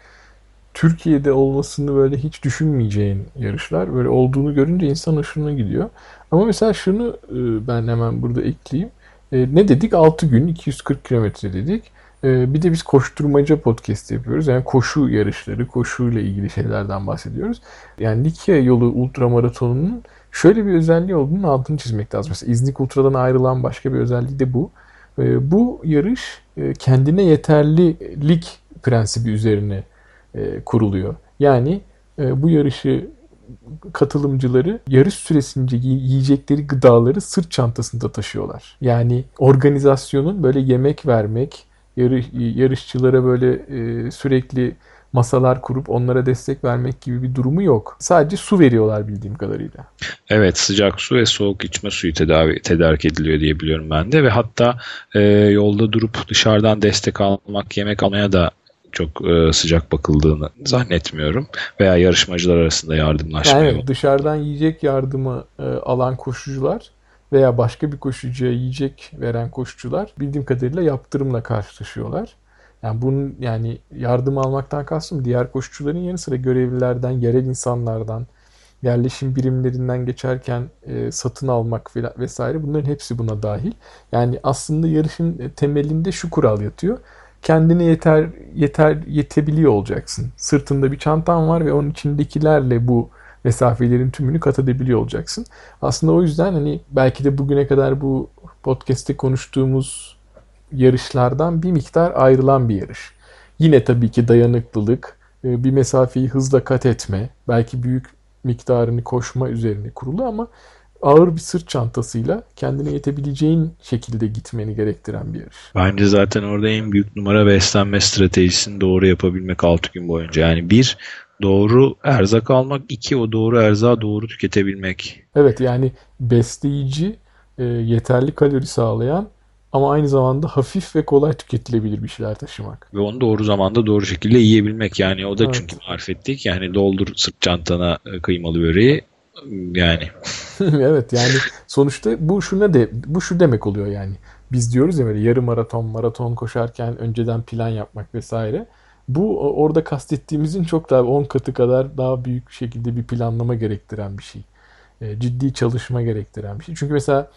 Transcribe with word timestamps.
Türkiye'de 0.76 1.32
olmasını 1.32 1.94
böyle 1.94 2.16
hiç 2.16 2.42
düşünmeyeceğin 2.42 3.26
yarışlar. 3.38 3.94
Böyle 3.94 4.08
olduğunu 4.08 4.54
görünce 4.54 4.86
insan 4.86 5.16
hoşuna 5.16 5.52
gidiyor. 5.52 5.90
Ama 6.30 6.44
mesela 6.44 6.72
şunu 6.72 7.16
e, 7.28 7.66
ben 7.66 7.88
hemen 7.88 8.22
burada 8.22 8.42
ekleyeyim. 8.42 8.90
E, 9.32 9.48
ne 9.54 9.68
dedik? 9.68 9.94
6 9.94 10.26
gün 10.26 10.46
240 10.46 11.04
kilometre 11.04 11.52
dedik. 11.52 11.84
E, 12.24 12.54
bir 12.54 12.62
de 12.62 12.72
biz 12.72 12.82
koşturmaca 12.82 13.60
podcast 13.60 14.10
yapıyoruz. 14.10 14.46
Yani 14.46 14.64
koşu 14.64 15.08
yarışları, 15.08 15.66
koşuyla 15.66 16.20
ilgili 16.20 16.50
şeylerden 16.50 17.06
bahsediyoruz. 17.06 17.62
Yani 17.98 18.24
Likya 18.24 18.56
yolu 18.56 18.84
ultramaratonunun 18.84 20.02
şöyle 20.32 20.66
bir 20.66 20.72
özelliği 20.72 21.16
olduğunun 21.16 21.42
altını 21.42 21.76
çizmek 21.76 22.14
lazım. 22.14 22.30
Mesela 22.30 22.52
İznik 22.52 22.80
Ultra'dan 22.80 23.14
ayrılan 23.14 23.62
başka 23.62 23.92
bir 23.92 23.98
özelliği 23.98 24.38
de 24.38 24.52
bu. 24.52 24.70
Bu 25.40 25.80
yarış 25.84 26.42
kendine 26.78 27.22
yeterlilik 27.22 28.58
prensibi 28.82 29.30
üzerine 29.30 29.82
e, 30.36 30.60
kuruluyor. 30.64 31.14
Yani 31.38 31.80
e, 32.18 32.42
bu 32.42 32.50
yarışı 32.50 33.06
katılımcıları 33.92 34.80
yarış 34.88 35.14
süresince 35.14 35.76
yi- 35.76 36.08
yiyecekleri 36.08 36.66
gıdaları 36.66 37.20
sırt 37.20 37.50
çantasında 37.50 38.12
taşıyorlar. 38.12 38.76
Yani 38.80 39.24
organizasyonun 39.38 40.42
böyle 40.42 40.60
yemek 40.60 41.06
vermek, 41.06 41.64
yarış, 41.96 42.26
yarışçılara 42.32 43.24
böyle 43.24 43.52
e, 43.52 44.10
sürekli 44.10 44.76
masalar 45.12 45.62
kurup 45.62 45.90
onlara 45.90 46.26
destek 46.26 46.64
vermek 46.64 47.00
gibi 47.00 47.22
bir 47.22 47.34
durumu 47.34 47.62
yok. 47.62 47.96
Sadece 47.98 48.36
su 48.36 48.58
veriyorlar 48.60 49.08
bildiğim 49.08 49.34
kadarıyla. 49.34 49.86
Evet 50.28 50.58
sıcak 50.58 51.00
su 51.00 51.16
ve 51.16 51.26
soğuk 51.26 51.64
içme 51.64 51.90
suyu 51.90 52.12
tedavi, 52.12 52.62
tedarik 52.62 53.04
ediliyor 53.04 53.40
diye 53.40 53.60
biliyorum 53.60 53.90
ben 53.90 54.12
de 54.12 54.24
ve 54.24 54.30
hatta 54.30 54.78
e, 55.14 55.20
yolda 55.30 55.92
durup 55.92 56.28
dışarıdan 56.28 56.82
destek 56.82 57.20
almak, 57.20 57.76
yemek 57.76 58.02
almaya 58.02 58.32
da 58.32 58.50
çok 58.92 59.28
e, 59.28 59.52
sıcak 59.52 59.92
bakıldığını 59.92 60.50
zannetmiyorum. 60.64 61.46
Veya 61.80 61.96
yarışmacılar 61.96 62.56
arasında 62.56 62.96
yardımlaşma 62.96 63.58
Yani 63.58 63.86
dışarıdan 63.86 64.36
yiyecek 64.36 64.82
yardımı 64.82 65.44
e, 65.58 65.62
alan 65.62 66.16
koşucular 66.16 66.90
veya 67.32 67.58
başka 67.58 67.92
bir 67.92 67.98
koşucuya 67.98 68.52
yiyecek 68.52 69.12
veren 69.20 69.50
koşucular 69.50 70.12
bildiğim 70.20 70.44
kadarıyla 70.44 70.82
yaptırımla 70.82 71.42
karşılaşıyorlar. 71.42 72.36
Yani 72.82 73.02
bunun 73.02 73.36
yani 73.40 73.78
yardım 73.96 74.38
almaktan 74.38 74.86
kastım 74.86 75.24
diğer 75.24 75.52
koşucuların 75.52 75.98
yanı 75.98 76.18
sıra 76.18 76.36
görevlilerden, 76.36 77.10
yerel 77.10 77.44
insanlardan, 77.44 78.26
yerleşim 78.82 79.36
birimlerinden 79.36 80.06
geçerken 80.06 80.70
e, 80.86 81.12
satın 81.12 81.48
almak 81.48 81.90
vesaire 81.96 82.62
bunların 82.62 82.90
hepsi 82.90 83.18
buna 83.18 83.42
dahil. 83.42 83.72
Yani 84.12 84.40
aslında 84.42 84.88
yarışın 84.88 85.52
temelinde 85.56 86.12
şu 86.12 86.30
kural 86.30 86.60
yatıyor. 86.60 86.98
Kendine 87.46 87.84
yeter 87.84 88.26
yeter 88.54 88.98
yetebiliyor 89.06 89.72
olacaksın. 89.72 90.32
Sırtında 90.36 90.92
bir 90.92 90.98
çantan 90.98 91.48
var 91.48 91.66
ve 91.66 91.72
onun 91.72 91.90
içindekilerle 91.90 92.88
bu 92.88 93.10
mesafelerin 93.44 94.10
tümünü 94.10 94.40
kat 94.40 94.58
edebiliyor 94.58 94.98
olacaksın. 94.98 95.46
Aslında 95.82 96.12
o 96.12 96.22
yüzden 96.22 96.52
hani 96.52 96.80
belki 96.90 97.24
de 97.24 97.38
bugüne 97.38 97.66
kadar 97.66 98.00
bu 98.00 98.30
podcast'te 98.62 99.16
konuştuğumuz 99.16 100.16
yarışlardan 100.72 101.62
bir 101.62 101.72
miktar 101.72 102.12
ayrılan 102.14 102.68
bir 102.68 102.80
yarış. 102.80 103.12
Yine 103.58 103.84
tabii 103.84 104.10
ki 104.10 104.28
dayanıklılık, 104.28 105.16
e, 105.44 105.64
bir 105.64 105.70
mesafeyi 105.70 106.28
hızla 106.28 106.64
kat 106.64 106.86
etme, 106.86 107.28
belki 107.48 107.82
büyük 107.82 108.06
miktarını 108.44 109.04
koşma 109.04 109.48
üzerine 109.48 109.90
kurulu 109.90 110.24
ama 110.24 110.48
ağır 111.02 111.34
bir 111.34 111.40
sırt 111.40 111.68
çantasıyla 111.68 112.42
kendine 112.56 112.90
yetebileceğin 112.90 113.72
şekilde 113.82 114.26
gitmeni 114.26 114.76
gerektiren 114.76 115.34
bir 115.34 115.40
yarış. 115.40 115.56
Bence 115.74 116.06
zaten 116.06 116.42
orada 116.42 116.68
en 116.68 116.92
büyük 116.92 117.16
numara 117.16 117.46
beslenme 117.46 118.00
stratejisini 118.00 118.80
doğru 118.80 119.06
yapabilmek 119.06 119.64
6 119.64 119.92
gün 119.92 120.08
boyunca. 120.08 120.48
Yani 120.48 120.70
bir 120.70 120.96
doğru 121.42 121.94
erzak 122.04 122.50
almak, 122.50 122.82
iki 122.88 123.16
o 123.16 123.32
doğru 123.32 123.60
erzağı 123.60 124.00
doğru 124.00 124.26
tüketebilmek. 124.26 125.22
Evet 125.36 125.60
yani 125.60 125.92
besleyici, 126.20 127.16
e, 127.58 127.64
yeterli 127.64 128.32
kalori 128.34 128.66
sağlayan 128.66 129.28
ama 129.72 129.92
aynı 129.92 130.08
zamanda 130.08 130.48
hafif 130.48 130.96
ve 130.96 131.04
kolay 131.04 131.32
tüketilebilir 131.32 132.02
bir 132.02 132.08
şeyler 132.08 132.34
taşımak. 132.34 132.88
Ve 132.94 133.00
onu 133.00 133.20
doğru 133.20 133.44
zamanda 133.44 133.86
doğru 133.86 134.06
şekilde 134.06 134.38
yiyebilmek. 134.38 135.00
Yani 135.00 135.26
o 135.26 135.38
da 135.38 135.44
Evet. 135.44 135.54
çünkü 135.54 135.76
marifet 135.88 136.26
değil 136.26 136.38
ki. 136.38 136.48
Yani 136.48 136.74
doldur 136.74 137.06
sırt 137.16 137.40
çantana 137.40 137.98
e, 138.06 138.20
kıymalı 138.20 138.60
böreği. 138.60 139.04
Yani 139.74 140.08
Evet 140.60 141.12
yani 141.12 141.32
sonuçta 141.66 142.28
bu 142.28 142.42
şu 142.42 142.60
ne 142.60 142.74
de 142.74 142.90
bu 143.06 143.20
şu 143.20 143.40
demek 143.40 143.66
oluyor 143.66 143.86
yani. 143.86 144.14
Biz 144.52 144.72
diyoruz 144.74 144.98
ya 144.98 145.06
böyle 145.06 145.20
yarım 145.20 145.44
maraton, 145.44 145.84
maraton 145.84 146.34
koşarken 146.34 146.98
önceden 146.98 147.42
plan 147.42 147.68
yapmak 147.68 148.14
vesaire. 148.14 148.66
Bu 149.08 149.40
orada 149.62 149.84
kastettiğimizin 149.84 150.64
çok 150.64 150.90
daha 150.90 151.02
10 151.02 151.24
katı 151.24 151.54
kadar 151.54 151.98
daha 151.98 152.24
büyük 152.24 152.50
şekilde 152.50 152.96
bir 152.96 153.04
planlama 153.04 153.54
gerektiren 153.54 154.18
bir 154.18 154.22
şey. 154.22 154.42
E, 155.00 155.20
ciddi 155.20 155.54
çalışma 155.54 156.02
gerektiren 156.02 156.58
bir 156.58 156.64
şey. 156.64 156.74
Çünkü 156.74 156.92
mesela 156.92 157.30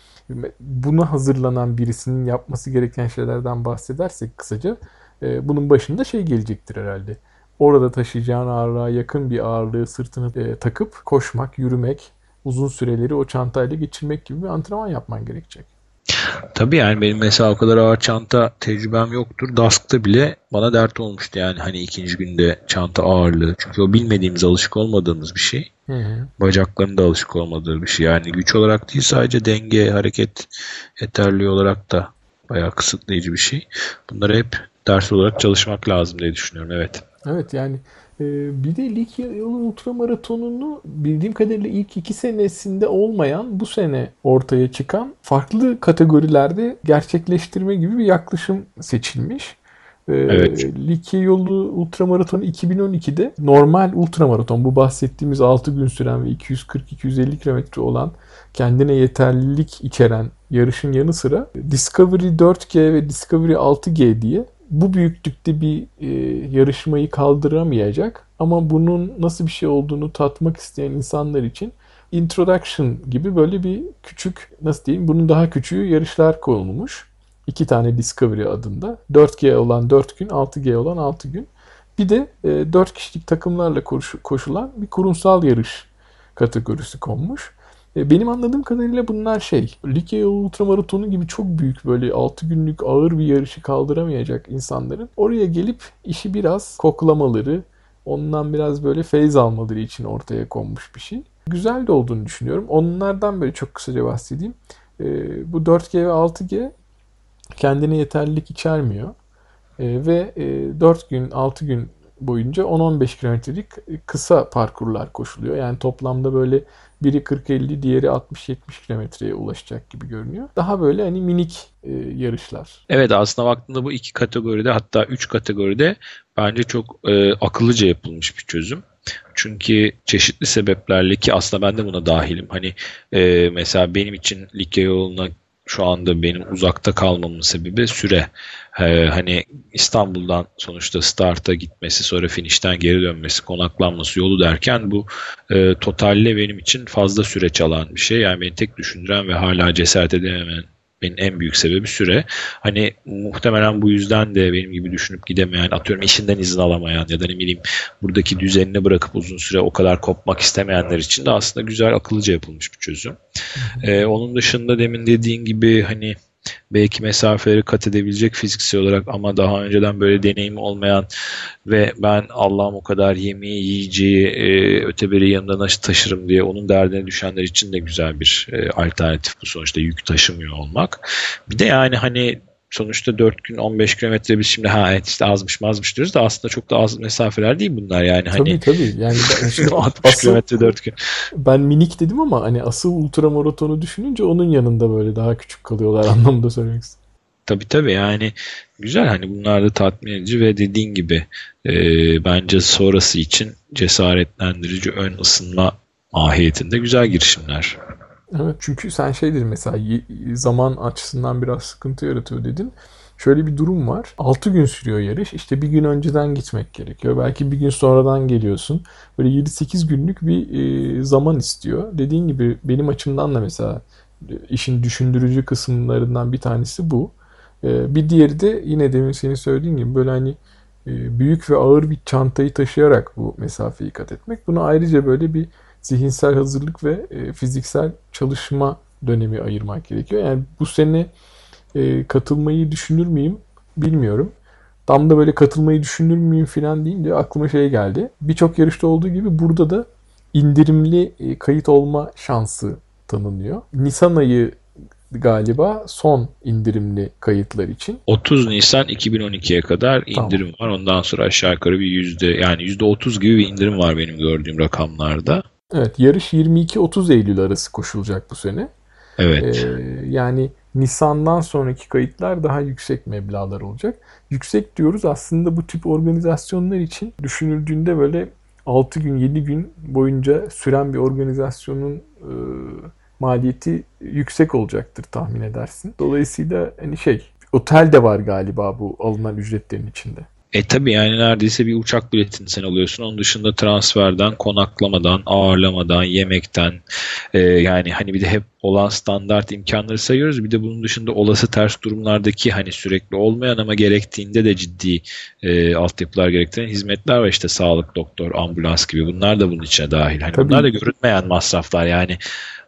buna 0.59 1.11
hazırlanan 1.11 1.77
birisinin 1.77 2.25
yapması 2.25 2.69
gereken 2.71 3.07
şeylerden 3.07 3.65
bahsedersek 3.65 4.37
kısaca 4.37 4.77
e, 5.21 5.47
bunun 5.47 5.69
başında 5.69 6.03
şey 6.03 6.23
gelecektir 6.23 6.75
herhalde. 6.75 7.17
Orada 7.59 7.91
taşıyacağın 7.91 8.47
ağırlığa 8.47 8.89
yakın 8.89 9.29
bir 9.29 9.39
ağırlığı 9.39 9.87
sırtına 9.87 10.41
e, 10.41 10.55
takıp 10.55 11.05
koşmak, 11.05 11.59
yürümek, 11.59 12.11
uzun 12.49 12.67
süreleri 12.67 13.13
o 13.13 13.25
çantayla 13.25 13.75
geçirmek 13.75 14.25
gibi 14.25 14.43
bir 14.43 14.47
antrenman 14.47 14.87
yapman 14.87 15.25
gerekecek. 15.25 15.65
tabii 16.55 16.75
yani 16.75 17.01
benim 17.01 17.17
mesela 17.17 17.51
o 17.51 17.57
kadar 17.57 17.77
ağır 17.77 17.97
çanta 17.97 18.53
tecrübem 18.59 19.13
yoktur. 19.13 19.57
Dask'ta 19.57 20.05
bile 20.05 20.35
bana 20.53 20.73
dert 20.73 20.99
olmuştu 20.99 21.39
yani 21.39 21.59
hani 21.59 21.79
ikinci 21.79 22.17
günde 22.17 22.59
çanta 22.67 23.03
ağırlığı. 23.03 23.55
Çünkü 23.57 23.81
o 23.81 23.93
bilmediğimiz, 23.93 24.43
alışık 24.43 24.77
olmadığımız 24.77 25.35
bir 25.35 25.39
şey. 25.39 25.71
Hı 25.85 25.93
hı. 25.93 26.27
Bacakların 26.41 26.97
da 26.97 27.03
alışık 27.03 27.35
olmadığı 27.35 27.81
bir 27.81 27.87
şey. 27.87 28.05
Yani 28.05 28.31
güç 28.31 28.55
olarak 28.55 28.93
değil 28.93 29.03
sadece 29.03 29.45
denge, 29.45 29.89
hareket 29.89 30.47
yeterliği 31.01 31.49
olarak 31.49 31.91
da 31.91 32.09
bayağı 32.49 32.71
kısıtlayıcı 32.71 33.33
bir 33.33 33.37
şey. 33.37 33.67
Bunları 34.09 34.37
hep 34.37 34.57
ders 34.87 35.11
olarak 35.11 35.39
çalışmak 35.39 35.89
lazım 35.89 36.19
diye 36.19 36.33
düşünüyorum. 36.33 36.71
Evet. 36.71 37.03
Evet 37.25 37.53
yani 37.53 37.79
bir 38.63 38.75
de 38.75 38.95
Likya 38.95 39.27
yolu 39.27 39.57
ultramaratonunu 39.57 40.81
bildiğim 40.85 41.33
kadarıyla 41.33 41.69
ilk 41.69 41.97
iki 41.97 42.13
senesinde 42.13 42.87
olmayan 42.87 43.59
bu 43.59 43.65
sene 43.65 44.09
ortaya 44.23 44.71
çıkan 44.71 45.13
farklı 45.21 45.79
kategorilerde 45.79 46.77
gerçekleştirme 46.85 47.75
gibi 47.75 47.97
bir 47.97 48.05
yaklaşım 48.05 48.65
seçilmiş. 48.81 49.59
Ee, 50.09 50.13
Evet. 50.13 50.65
Likya 50.87 51.19
yolu 51.19 51.53
ultramaratonu 51.53 52.43
2012'de 52.43 53.33
normal 53.39 53.91
ultramaraton 53.95 54.63
bu 54.63 54.75
bahsettiğimiz 54.75 55.41
6 55.41 55.71
gün 55.71 55.87
süren 55.87 56.25
ve 56.25 56.29
240-250 56.29 57.37
kilometre 57.37 57.81
olan 57.81 58.11
kendine 58.53 58.93
yeterlilik 58.93 59.83
içeren 59.83 60.31
yarışın 60.51 60.93
yanı 60.93 61.13
sıra 61.13 61.47
Discovery 61.71 62.27
4G 62.27 62.93
ve 62.93 63.09
Discovery 63.09 63.53
6G 63.53 64.21
diye 64.21 64.45
bu 64.69 64.93
büyüklükte 64.93 65.61
bir 65.61 65.83
e, 65.99 66.07
yarışmayı 66.57 67.09
kaldıramayacak 67.09 68.27
ama 68.39 68.69
bunun 68.69 69.13
nasıl 69.19 69.45
bir 69.45 69.51
şey 69.51 69.69
olduğunu 69.69 70.11
tatmak 70.13 70.57
isteyen 70.57 70.91
insanlar 70.91 71.43
için 71.43 71.73
Introduction 72.11 72.97
gibi 73.09 73.35
böyle 73.35 73.63
bir 73.63 73.83
küçük 74.03 74.51
nasıl 74.61 74.85
diyeyim 74.85 75.07
bunun 75.07 75.29
daha 75.29 75.49
küçüğü 75.49 75.85
yarışlar 75.85 76.41
konulmuş. 76.41 77.09
İki 77.47 77.65
tane 77.67 77.97
Discovery 77.97 78.45
adında. 78.45 78.97
4G 79.11 79.55
olan 79.55 79.89
4 79.89 80.19
gün, 80.19 80.27
6G 80.27 80.75
olan 80.75 80.97
6 80.97 81.27
gün. 81.27 81.47
Bir 81.99 82.09
de 82.09 82.27
e, 82.43 82.73
4 82.73 82.93
kişilik 82.93 83.27
takımlarla 83.27 83.83
koşu- 83.83 84.21
koşulan 84.23 84.71
bir 84.77 84.87
kurumsal 84.87 85.43
yarış 85.43 85.85
kategorisi 86.35 86.99
konmuş. 86.99 87.53
E, 87.95 88.09
Benim 88.09 88.29
anladığım 88.29 88.63
kadarıyla 88.63 89.07
bunlar 89.07 89.39
şey, 89.39 89.75
Likya 89.85 90.27
Ultramaratonu 90.27 91.11
gibi 91.11 91.27
çok 91.27 91.45
büyük 91.45 91.85
böyle 91.85 92.13
6 92.13 92.45
günlük 92.47 92.83
ağır 92.83 93.17
bir 93.17 93.25
yarışı 93.25 93.61
kaldıramayacak 93.61 94.45
insanların 94.49 95.09
oraya 95.17 95.45
gelip 95.45 95.81
işi 96.03 96.33
biraz 96.33 96.77
koklamaları, 96.77 97.63
ondan 98.05 98.53
biraz 98.53 98.83
böyle 98.83 99.03
feyz 99.03 99.35
almaları 99.35 99.79
için 99.79 100.03
ortaya 100.03 100.49
konmuş 100.49 100.95
bir 100.95 100.99
şey. 101.01 101.23
Güzel 101.47 101.87
de 101.87 101.91
olduğunu 101.91 102.25
düşünüyorum. 102.25 102.65
Onlardan 102.69 103.41
böyle 103.41 103.53
çok 103.53 103.73
kısaca 103.73 104.05
bahsedeyim. 104.05 104.53
E, 104.99 105.05
Bu 105.53 105.65
4G 105.65 106.05
ve 106.05 106.11
6G 106.11 106.71
kendine 107.55 107.97
yeterlilik 107.97 108.51
içermiyor. 108.51 109.09
E, 109.79 110.05
ve 110.05 110.31
e, 110.35 110.79
4 110.79 111.09
gün, 111.09 111.31
6 111.31 111.65
gün 111.65 111.89
boyunca 112.21 112.63
10-15 112.63 113.19
kilometrelik 113.19 113.65
kısa 114.05 114.49
parkurlar 114.49 115.13
koşuluyor. 115.13 115.55
Yani 115.57 115.79
toplamda 115.79 116.33
böyle 116.33 116.63
biri 117.01 117.17
40-50, 117.17 117.81
diğeri 117.81 118.05
60-70 118.05 118.57
kilometreye 118.87 119.33
ulaşacak 119.33 119.89
gibi 119.89 120.07
görünüyor. 120.07 120.49
Daha 120.55 120.81
böyle 120.81 121.03
hani 121.03 121.21
minik 121.21 121.67
e, 121.83 121.91
yarışlar. 122.15 122.85
Evet 122.89 123.11
aslında 123.11 123.47
baktığında 123.47 123.83
bu 123.83 123.91
iki 123.91 124.13
kategoride 124.13 124.71
hatta 124.71 125.05
üç 125.05 125.27
kategoride 125.27 125.95
bence 126.37 126.63
çok 126.63 126.99
e, 127.07 127.33
akıllıca 127.33 127.87
yapılmış 127.87 128.37
bir 128.37 128.43
çözüm. 128.43 128.83
Çünkü 129.33 129.91
çeşitli 130.05 130.45
sebeplerle 130.45 131.15
ki 131.15 131.33
aslında 131.33 131.67
ben 131.67 131.77
de 131.77 131.85
buna 131.85 132.05
dahilim. 132.05 132.45
Hani 132.49 132.73
e, 133.11 133.49
mesela 133.49 133.95
benim 133.95 134.13
için 134.13 134.47
Likya 134.55 134.83
yoluna 134.83 135.27
şu 135.69 135.85
anda 135.85 136.21
benim 136.21 136.51
uzakta 136.51 136.91
kalmamın 136.91 137.41
sebebi 137.41 137.87
süre. 137.87 138.27
E, 138.79 139.05
hani 139.05 139.43
İstanbul'dan 139.73 140.47
sonuçta 140.57 141.01
starta 141.01 141.53
gitmesi 141.53 142.03
sonra 142.03 142.27
finişten 142.27 142.79
geri 142.79 143.01
dönmesi 143.01 143.45
konaklanması 143.45 144.19
yolu 144.19 144.39
derken 144.39 144.91
bu 144.91 145.05
e, 145.49 145.75
totalle 145.75 146.37
benim 146.37 146.59
için 146.59 146.85
fazla 146.85 147.23
süreç 147.23 147.61
alan 147.61 147.95
bir 147.95 147.99
şey. 147.99 148.19
Yani 148.19 148.41
beni 148.41 148.55
tek 148.55 148.77
düşündüren 148.77 149.27
ve 149.27 149.33
hala 149.33 149.73
cesaret 149.73 150.13
edememen 150.13 150.63
benim 151.01 151.15
en 151.17 151.39
büyük 151.39 151.55
sebebi 151.55 151.87
süre. 151.87 152.25
Hani 152.59 152.93
muhtemelen 153.05 153.81
bu 153.81 153.89
yüzden 153.89 154.35
de 154.35 154.53
benim 154.53 154.71
gibi 154.71 154.91
düşünüp 154.91 155.27
gidemeyen, 155.27 155.71
atıyorum 155.71 156.03
işinden 156.03 156.37
izin 156.37 156.59
alamayan 156.59 157.05
ya 157.09 157.19
da 157.19 157.25
ne 157.25 157.39
bileyim 157.39 157.59
buradaki 158.01 158.39
düzenini 158.39 158.83
bırakıp 158.83 159.15
uzun 159.15 159.37
süre 159.37 159.59
o 159.59 159.73
kadar 159.73 160.01
kopmak 160.01 160.39
istemeyenler 160.39 160.97
için 160.97 161.25
de 161.25 161.31
aslında 161.31 161.65
güzel 161.65 161.95
akıllıca 161.95 162.33
yapılmış 162.33 162.73
bir 162.73 162.79
çözüm. 162.79 163.17
Ee, 163.83 164.05
onun 164.05 164.35
dışında 164.35 164.79
demin 164.79 165.05
dediğin 165.05 165.45
gibi 165.45 165.81
hani 165.81 166.15
belki 166.71 167.03
mesafeleri 167.03 167.63
kat 167.63 167.87
edebilecek 167.87 168.35
fiziksel 168.35 168.81
olarak 168.81 169.03
ama 169.07 169.37
daha 169.37 169.63
önceden 169.63 169.99
böyle 169.99 170.23
deneyimi 170.23 170.59
olmayan 170.59 171.05
ve 171.67 171.93
ben 171.97 172.25
Allah'ım 172.29 172.75
o 172.75 172.83
kadar 172.83 173.15
yemeği, 173.15 173.63
yiyeceği, 173.63 174.27
e, 174.27 174.83
öteberi 174.85 175.29
yanımda 175.29 175.59
nasıl 175.59 175.81
taşırım 175.81 176.29
diye 176.29 176.43
onun 176.43 176.69
derdine 176.69 177.07
düşenler 177.07 177.43
için 177.43 177.73
de 177.73 177.79
güzel 177.79 178.19
bir 178.19 178.47
e, 178.51 178.69
alternatif 178.69 179.33
bu 179.41 179.45
sonuçta 179.45 179.81
yük 179.81 180.05
taşımıyor 180.05 180.53
olmak. 180.53 181.09
Bir 181.49 181.59
de 181.59 181.65
yani 181.65 181.95
hani 181.95 182.39
sonuçta 182.69 183.17
4 183.17 183.43
gün 183.43 183.57
15 183.57 183.95
kilometre 183.95 184.39
biz 184.39 184.47
şimdi 184.47 184.67
ha 184.67 184.91
evet 184.91 185.07
işte 185.07 185.25
azmış 185.25 185.61
mazmış 185.61 185.97
diyoruz 185.97 186.13
da 186.13 186.21
aslında 186.21 186.51
çok 186.51 186.69
da 186.69 186.77
az 186.77 186.99
mesafeler 186.99 187.59
değil 187.59 187.71
bunlar 187.73 188.03
yani 188.03 188.29
hani 188.29 188.37
Tabii 188.37 188.59
tabii. 188.59 188.95
Yani 188.99 189.17
ben, 189.41 189.47
işte 189.49 189.75
60 189.75 190.05
asıl, 190.05 190.21
kilometre 190.21 190.59
4 190.59 190.83
gün. 190.83 190.93
ben 191.35 191.59
minik 191.59 191.99
dedim 191.99 192.19
ama 192.19 192.41
hani 192.41 192.63
asıl 192.63 192.89
ultramaratonu 192.89 193.81
düşününce 193.81 194.23
onun 194.23 194.49
yanında 194.49 194.89
böyle 194.89 195.15
daha 195.15 195.37
küçük 195.37 195.63
kalıyorlar 195.63 196.05
anlamında 196.11 196.49
söylemek 196.49 196.83
istedim. 196.83 196.99
Tabii 197.45 197.65
tabii 197.65 197.93
yani 197.93 198.33
güzel 198.79 199.07
hani 199.07 199.29
bunlar 199.29 199.63
da 199.63 199.69
tatmin 199.69 200.13
edici 200.13 200.39
ve 200.41 200.57
dediğin 200.57 200.93
gibi 200.93 201.25
e, 201.65 201.73
bence 202.23 202.61
sonrası 202.61 203.19
için 203.19 203.51
cesaretlendirici 203.73 204.91
ön 204.91 205.17
ısınma 205.21 205.77
mahiyetinde 206.13 206.77
güzel 206.77 207.07
girişimler. 207.07 207.77
Evet 208.35 208.55
çünkü 208.59 208.91
sen 208.91 209.11
şey 209.11 209.33
dedin 209.33 209.47
mesela 209.47 209.77
zaman 210.33 210.75
açısından 210.75 211.41
biraz 211.41 211.63
sıkıntı 211.63 212.05
yaratıyor 212.05 212.43
dedin. 212.43 212.71
Şöyle 213.17 213.47
bir 213.47 213.57
durum 213.57 213.87
var. 213.87 214.13
6 214.17 214.49
gün 214.49 214.65
sürüyor 214.65 214.99
yarış. 214.99 215.33
İşte 215.33 215.61
bir 215.61 215.67
gün 215.67 215.83
önceden 215.83 216.35
gitmek 216.35 216.73
gerekiyor. 216.73 217.17
Belki 217.17 217.51
bir 217.51 217.57
gün 217.57 217.69
sonradan 217.69 218.27
geliyorsun. 218.27 218.83
Böyle 219.17 219.29
7-8 219.29 219.87
günlük 219.87 220.21
bir 220.21 220.59
e, 220.99 221.03
zaman 221.03 221.37
istiyor. 221.37 221.87
Dediğin 221.97 222.27
gibi 222.27 222.57
benim 222.63 222.89
açımdan 222.89 223.35
da 223.35 223.39
mesela 223.39 223.81
e, 224.29 224.33
işin 224.49 224.83
düşündürücü 224.83 225.45
kısımlarından 225.45 226.33
bir 226.33 226.37
tanesi 226.37 226.91
bu. 226.91 227.11
E, 227.63 227.95
bir 227.95 228.09
diğeri 228.09 228.39
de 228.39 228.61
yine 228.65 228.93
demin 228.93 229.11
senin 229.11 229.35
söylediğin 229.35 229.77
gibi 229.77 229.95
böyle 229.95 230.09
hani 230.09 230.35
büyük 231.19 231.49
ve 231.49 231.55
ağır 231.55 231.89
bir 231.89 231.97
çantayı 232.05 232.53
taşıyarak 232.53 233.11
bu 233.17 233.35
mesafeyi 233.37 233.91
kat 233.91 234.11
etmek. 234.11 234.47
Bunu 234.47 234.63
ayrıca 234.63 235.05
böyle 235.05 235.33
bir 235.33 235.47
zihinsel 235.89 236.35
hazırlık 236.35 236.83
ve 236.83 237.05
e, 237.11 237.33
fiziksel 237.33 237.91
çalışma 238.11 238.77
dönemi 239.07 239.41
ayırmak 239.41 239.87
gerekiyor. 239.87 240.23
Yani 240.23 240.43
bu 240.59 240.65
sene 240.65 241.07
e, 241.75 242.03
katılmayı 242.03 242.71
düşünür 242.71 243.07
müyüm 243.07 243.37
bilmiyorum. 243.77 244.31
Tam 244.87 245.09
da 245.09 245.17
böyle 245.17 245.35
katılmayı 245.35 245.81
düşünür 245.81 246.17
müyüm 246.17 246.45
falan 246.45 246.85
deyince 246.85 247.15
aklıma 247.15 247.49
şey 247.49 247.69
geldi. 247.69 248.09
Birçok 248.21 248.59
yarışta 248.59 248.87
olduğu 248.87 249.07
gibi 249.07 249.39
burada 249.39 249.69
da 249.69 249.85
indirimli 250.33 251.13
e, 251.19 251.39
kayıt 251.39 251.69
olma 251.69 252.11
şansı 252.15 252.77
tanınıyor. 253.07 253.61
Nisan 253.73 254.15
ayı 254.15 254.51
galiba 255.11 255.83
son 255.87 256.29
indirimli 256.43 257.09
kayıtlar 257.19 257.67
için. 257.67 257.99
30 258.07 258.47
Nisan 258.47 258.87
2012'ye 258.87 259.61
kadar 259.61 260.03
Tamam. 260.15 260.25
indirim 260.25 260.53
var. 260.59 260.67
Ondan 260.67 261.01
sonra 261.01 261.23
aşağı 261.23 261.53
yukarı 261.53 261.79
bir 261.79 261.85
yüzde 261.85 262.27
yani 262.27 262.63
yüzde 262.63 262.85
30 262.85 263.19
gibi 263.19 263.37
bir 263.37 263.47
indirim 263.47 263.77
var 263.77 263.97
benim 263.97 264.17
gördüğüm 264.17 264.59
rakamlarda. 264.59 265.43
Evet, 265.73 265.99
yarış 265.99 266.33
22-30 266.33 267.13
Eylül 267.13 267.39
arası 267.39 267.71
koşulacak 267.71 268.31
bu 268.31 268.35
sene. 268.35 268.67
Evet. 269.17 269.65
Ee, 269.65 270.05
yani 270.05 270.51
Nisan'dan 270.75 271.41
sonraki 271.41 271.89
kayıtlar 271.89 272.43
daha 272.43 272.59
yüksek 272.59 273.07
meblağlar 273.07 273.61
olacak. 273.61 273.99
Yüksek 274.29 274.77
diyoruz 274.77 275.05
aslında 275.05 275.57
bu 275.57 275.67
tip 275.67 275.87
organizasyonlar 275.87 276.77
için 276.77 277.13
düşünüldüğünde 277.23 277.97
böyle 277.97 278.29
6 278.65 278.99
gün 278.99 279.17
7 279.17 279.43
gün 279.43 279.73
boyunca 279.77 280.49
süren 280.49 280.93
bir 280.93 280.97
organizasyonun 280.97 281.95
e, 281.95 282.31
maliyeti 283.19 283.83
yüksek 284.01 284.55
olacaktır 284.55 285.03
tahmin 285.03 285.41
edersin. 285.41 285.93
Dolayısıyla 285.99 286.71
hani 286.79 286.97
şey 286.97 287.29
otel 287.51 287.91
de 287.91 288.03
var 288.03 288.19
galiba 288.19 288.79
bu 288.79 288.95
alınan 288.99 289.37
ücretlerin 289.37 289.87
içinde. 289.87 290.19
E 290.53 290.63
tabii 290.63 290.91
yani 290.91 291.19
neredeyse 291.19 291.65
bir 291.65 291.75
uçak 291.75 292.13
biletini 292.13 292.49
sen 292.49 292.63
alıyorsun. 292.63 293.03
Onun 293.03 293.17
dışında 293.17 293.55
transferden, 293.55 294.35
konaklamadan, 294.35 295.23
ağırlamadan, 295.25 296.03
yemekten 296.03 296.81
e, 297.33 297.39
yani 297.39 297.91
hani 297.91 298.13
bir 298.13 298.21
de 298.21 298.27
hep 298.27 298.43
olan 298.61 298.89
standart 298.89 299.51
imkanları 299.51 299.97
sayıyoruz. 299.97 300.43
Bir 300.43 300.51
de 300.51 300.61
bunun 300.61 300.83
dışında 300.83 301.11
olası 301.11 301.51
ters 301.51 301.81
durumlardaki 301.81 302.51
hani 302.51 302.71
sürekli 302.71 303.15
olmayan 303.15 303.57
ama 303.57 303.75
gerektiğinde 303.75 304.45
de 304.45 304.55
ciddi 304.55 305.01
e, 305.43 305.75
altyapılar 305.75 306.29
gerektiren 306.29 306.67
hizmetler 306.67 307.17
var. 307.17 307.27
İşte 307.27 307.47
sağlık, 307.47 307.95
doktor, 307.95 308.35
ambulans 308.35 308.85
gibi 308.85 309.05
bunlar 309.05 309.39
da 309.39 309.51
bunun 309.51 309.63
içine 309.63 309.91
dahil. 309.91 310.21
Hani 310.21 310.31
Tabii. 310.31 310.49
bunlar 310.49 310.63
da 310.63 310.69
görünmeyen 310.69 311.27
masraflar 311.27 311.85
yani 311.85 312.17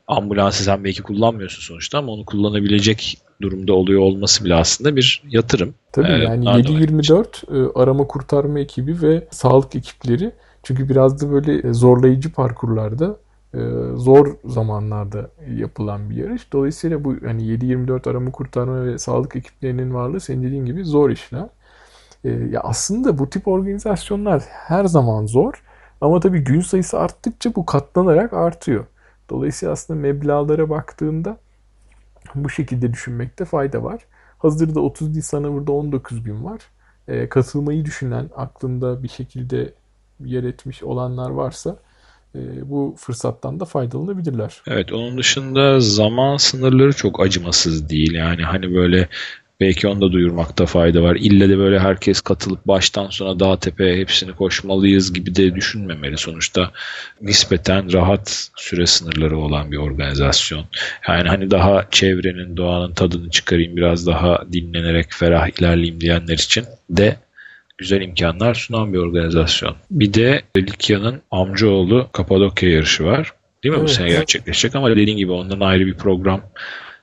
ambulansı 0.08 0.64
sen 0.64 0.84
belki 0.84 1.02
kullanmıyorsun 1.02 1.62
sonuçta 1.62 1.98
ama 1.98 2.12
onu 2.12 2.26
kullanabilecek 2.26 3.18
durumda 3.42 3.74
oluyor 3.74 4.02
olması 4.02 4.46
bile 4.46 4.56
aslında 4.56 4.96
bir 4.96 5.24
yatırım. 5.30 5.74
Tabii 5.92 6.08
Evet, 6.08 6.28
yani 6.28 6.42
bunlar 6.42 6.68
da 6.68 6.74
var. 6.74 6.80
7-24 6.80 7.70
e, 7.78 7.80
arama 7.80 8.08
kurtarma 8.08 8.60
ekibi 8.60 9.02
ve 9.02 9.28
sağlık 9.32 9.76
ekipleri 9.76 10.32
çünkü 10.64 10.90
biraz 10.90 11.22
da 11.22 11.32
böyle 11.32 11.70
e, 11.70 11.74
zorlayıcı 11.74 12.34
parkurlarda 12.34 13.18
e, 13.54 13.60
zor 13.96 14.36
zamanlarda 14.46 15.30
yapılan 15.56 16.10
bir 16.10 16.16
yarış. 16.16 16.54
Dolayısıyla 16.54 17.04
bu 17.04 17.16
hani 17.26 17.44
7-24 17.44 18.10
arama 18.10 18.32
kurtarma 18.32 18.86
ve 18.86 18.98
sağlık 18.98 19.36
ekiplerinin 19.36 19.94
varlığı 19.94 20.20
senin 20.20 20.44
dediğin 20.44 20.66
gibi 20.66 20.86
zor 20.86 21.10
işler. 21.10 21.46
Ya 22.24 22.62
aslında 22.62 23.18
bu 23.18 23.30
tip 23.30 23.48
organizasyonlar 23.48 24.44
her 24.48 24.86
zaman 24.86 25.26
zor. 25.26 25.64
Ama 26.02 26.20
tabii 26.20 26.40
gün 26.40 26.62
sayısı 26.62 27.00
arttıkça 27.00 27.56
bu 27.56 27.66
katlanarak 27.66 28.34
artıyor. 28.34 28.86
Dolayısıyla 29.30 29.74
aslında 29.74 30.00
meblağlara 30.00 30.70
baktığında 30.70 31.38
bu 32.36 32.50
şekilde 32.50 32.94
düşünmekte 32.94 33.46
fayda 33.46 33.84
var. 33.84 34.02
Hazırda 34.38 34.80
30 34.80 35.16
Nisan'a 35.16 35.54
burada 35.54 35.72
19 35.72 36.24
gün 36.24 36.44
var. 36.44 36.62
E, 37.08 37.30
katılmayı 37.30 37.86
düşünen, 37.86 38.30
aklında 38.36 39.04
bir 39.04 39.08
şekilde 39.08 39.74
yer 40.26 40.44
etmiş 40.44 40.84
olanlar 40.84 41.30
varsa 41.30 41.78
e, 42.36 42.70
bu 42.70 42.96
fırsattan 42.98 43.60
da 43.60 43.66
faydalanabilirler. 43.66 44.62
Evet, 44.68 44.94
onun 44.94 45.18
dışında 45.18 45.80
zaman 45.80 46.38
sınırları 46.38 46.94
çok 46.94 47.20
acımasız 47.20 47.90
değil. 47.90 48.14
Yani 48.14 48.44
hani 48.44 48.76
böyle 48.76 49.08
Belki 49.62 49.88
onu 49.88 50.02
da 50.02 50.12
duyurmakta 50.12 50.66
fayda 50.66 51.04
var. 51.04 51.16
İlle 51.16 51.50
de 51.50 51.58
böyle 51.58 51.80
herkes 51.80 52.22
katılıp 52.22 52.68
baştan 52.68 53.10
sona 53.10 53.40
dağ 53.40 53.60
tepe 53.60 53.98
hepsini 53.98 54.34
koşmalıyız 54.34 55.14
gibi 55.14 55.36
de 55.36 55.56
düşünmemeli. 55.56 56.18
Sonuçta 56.18 56.72
nispeten 57.22 57.94
rahat 57.94 58.50
süre 58.56 58.86
sınırları 58.86 59.38
olan 59.38 59.72
bir 59.72 59.78
organizasyon. 59.78 60.66
Yani 61.08 61.30
hani 61.30 61.52
daha 61.52 61.88
çevrenin, 61.92 62.58
doğanın 62.58 62.94
tadını 62.94 63.30
çıkarayım, 63.30 63.76
biraz 63.78 64.08
daha 64.08 64.42
dinlenerek 64.54 65.08
ferah 65.10 65.60
ilerleyeyim 65.60 66.02
diyenler 66.02 66.34
için 66.34 66.66
de 66.90 67.16
güzel 67.78 68.02
imkanlar 68.02 68.54
sunan 68.54 68.94
bir 68.94 68.98
organizasyon. 68.98 69.76
Bir 69.92 70.14
de 70.14 70.42
Likya'nın 70.58 71.22
amcaoğlu 71.32 72.10
Kapadokya 72.12 72.70
yarışı 72.70 73.06
var. 73.06 73.34
Değil 73.64 73.76
mi 73.76 73.80
evet. 73.80 73.90
bu 73.90 73.94
sene 73.94 74.10
gerçekleşecek 74.10 74.76
ama 74.76 74.90
dediğin 74.90 75.18
gibi 75.18 75.32
ondan 75.32 75.60
ayrı 75.60 75.86
bir 75.86 75.98
program 75.98 76.42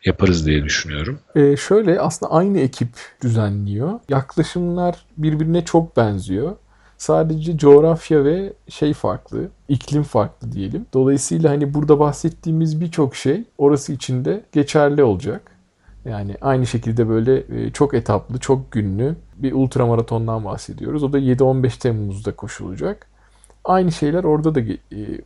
yaparız 0.04 0.46
diye 0.46 0.64
düşünüyorum. 0.64 1.18
Ee, 1.37 1.56
şöyle 1.56 2.00
aslında 2.00 2.32
aynı 2.32 2.58
ekip 2.58 2.88
düzenliyor. 3.22 4.00
Yaklaşımlar 4.08 4.96
birbirine 5.16 5.64
çok 5.64 5.96
benziyor. 5.96 6.56
Sadece 6.98 7.58
coğrafya 7.58 8.24
ve 8.24 8.52
şey 8.68 8.94
farklı, 8.94 9.48
iklim 9.68 10.02
farklı 10.02 10.52
diyelim. 10.52 10.87
Dolayısıyla 10.92 11.50
hani 11.50 11.74
burada 11.74 11.98
bahsettiğimiz 11.98 12.80
birçok 12.80 13.16
şey 13.16 13.44
orası 13.58 13.92
için 13.92 14.24
de 14.24 14.44
geçerli 14.52 15.02
olacak. 15.02 15.50
Yani 16.04 16.37
aynı 16.40 16.66
şekilde 16.66 17.08
böyle 17.08 17.37
e, 17.37 17.72
çok 17.72 17.94
etaplı, 17.94 18.38
çok 18.38 18.72
günlü 18.72 19.16
bir 19.37 19.52
ultramaratondan 19.52 20.44
bahsediyoruz. 20.44 21.02
O 21.02 21.12
da 21.12 21.18
7-15 21.18 21.78
Temmuz'da 21.78 22.37
koşulacak. 22.37 23.06
Aynı 23.64 23.92
şeyler 23.92 24.24
orada 24.24 24.54
da 24.54 24.61
e, 24.61 24.76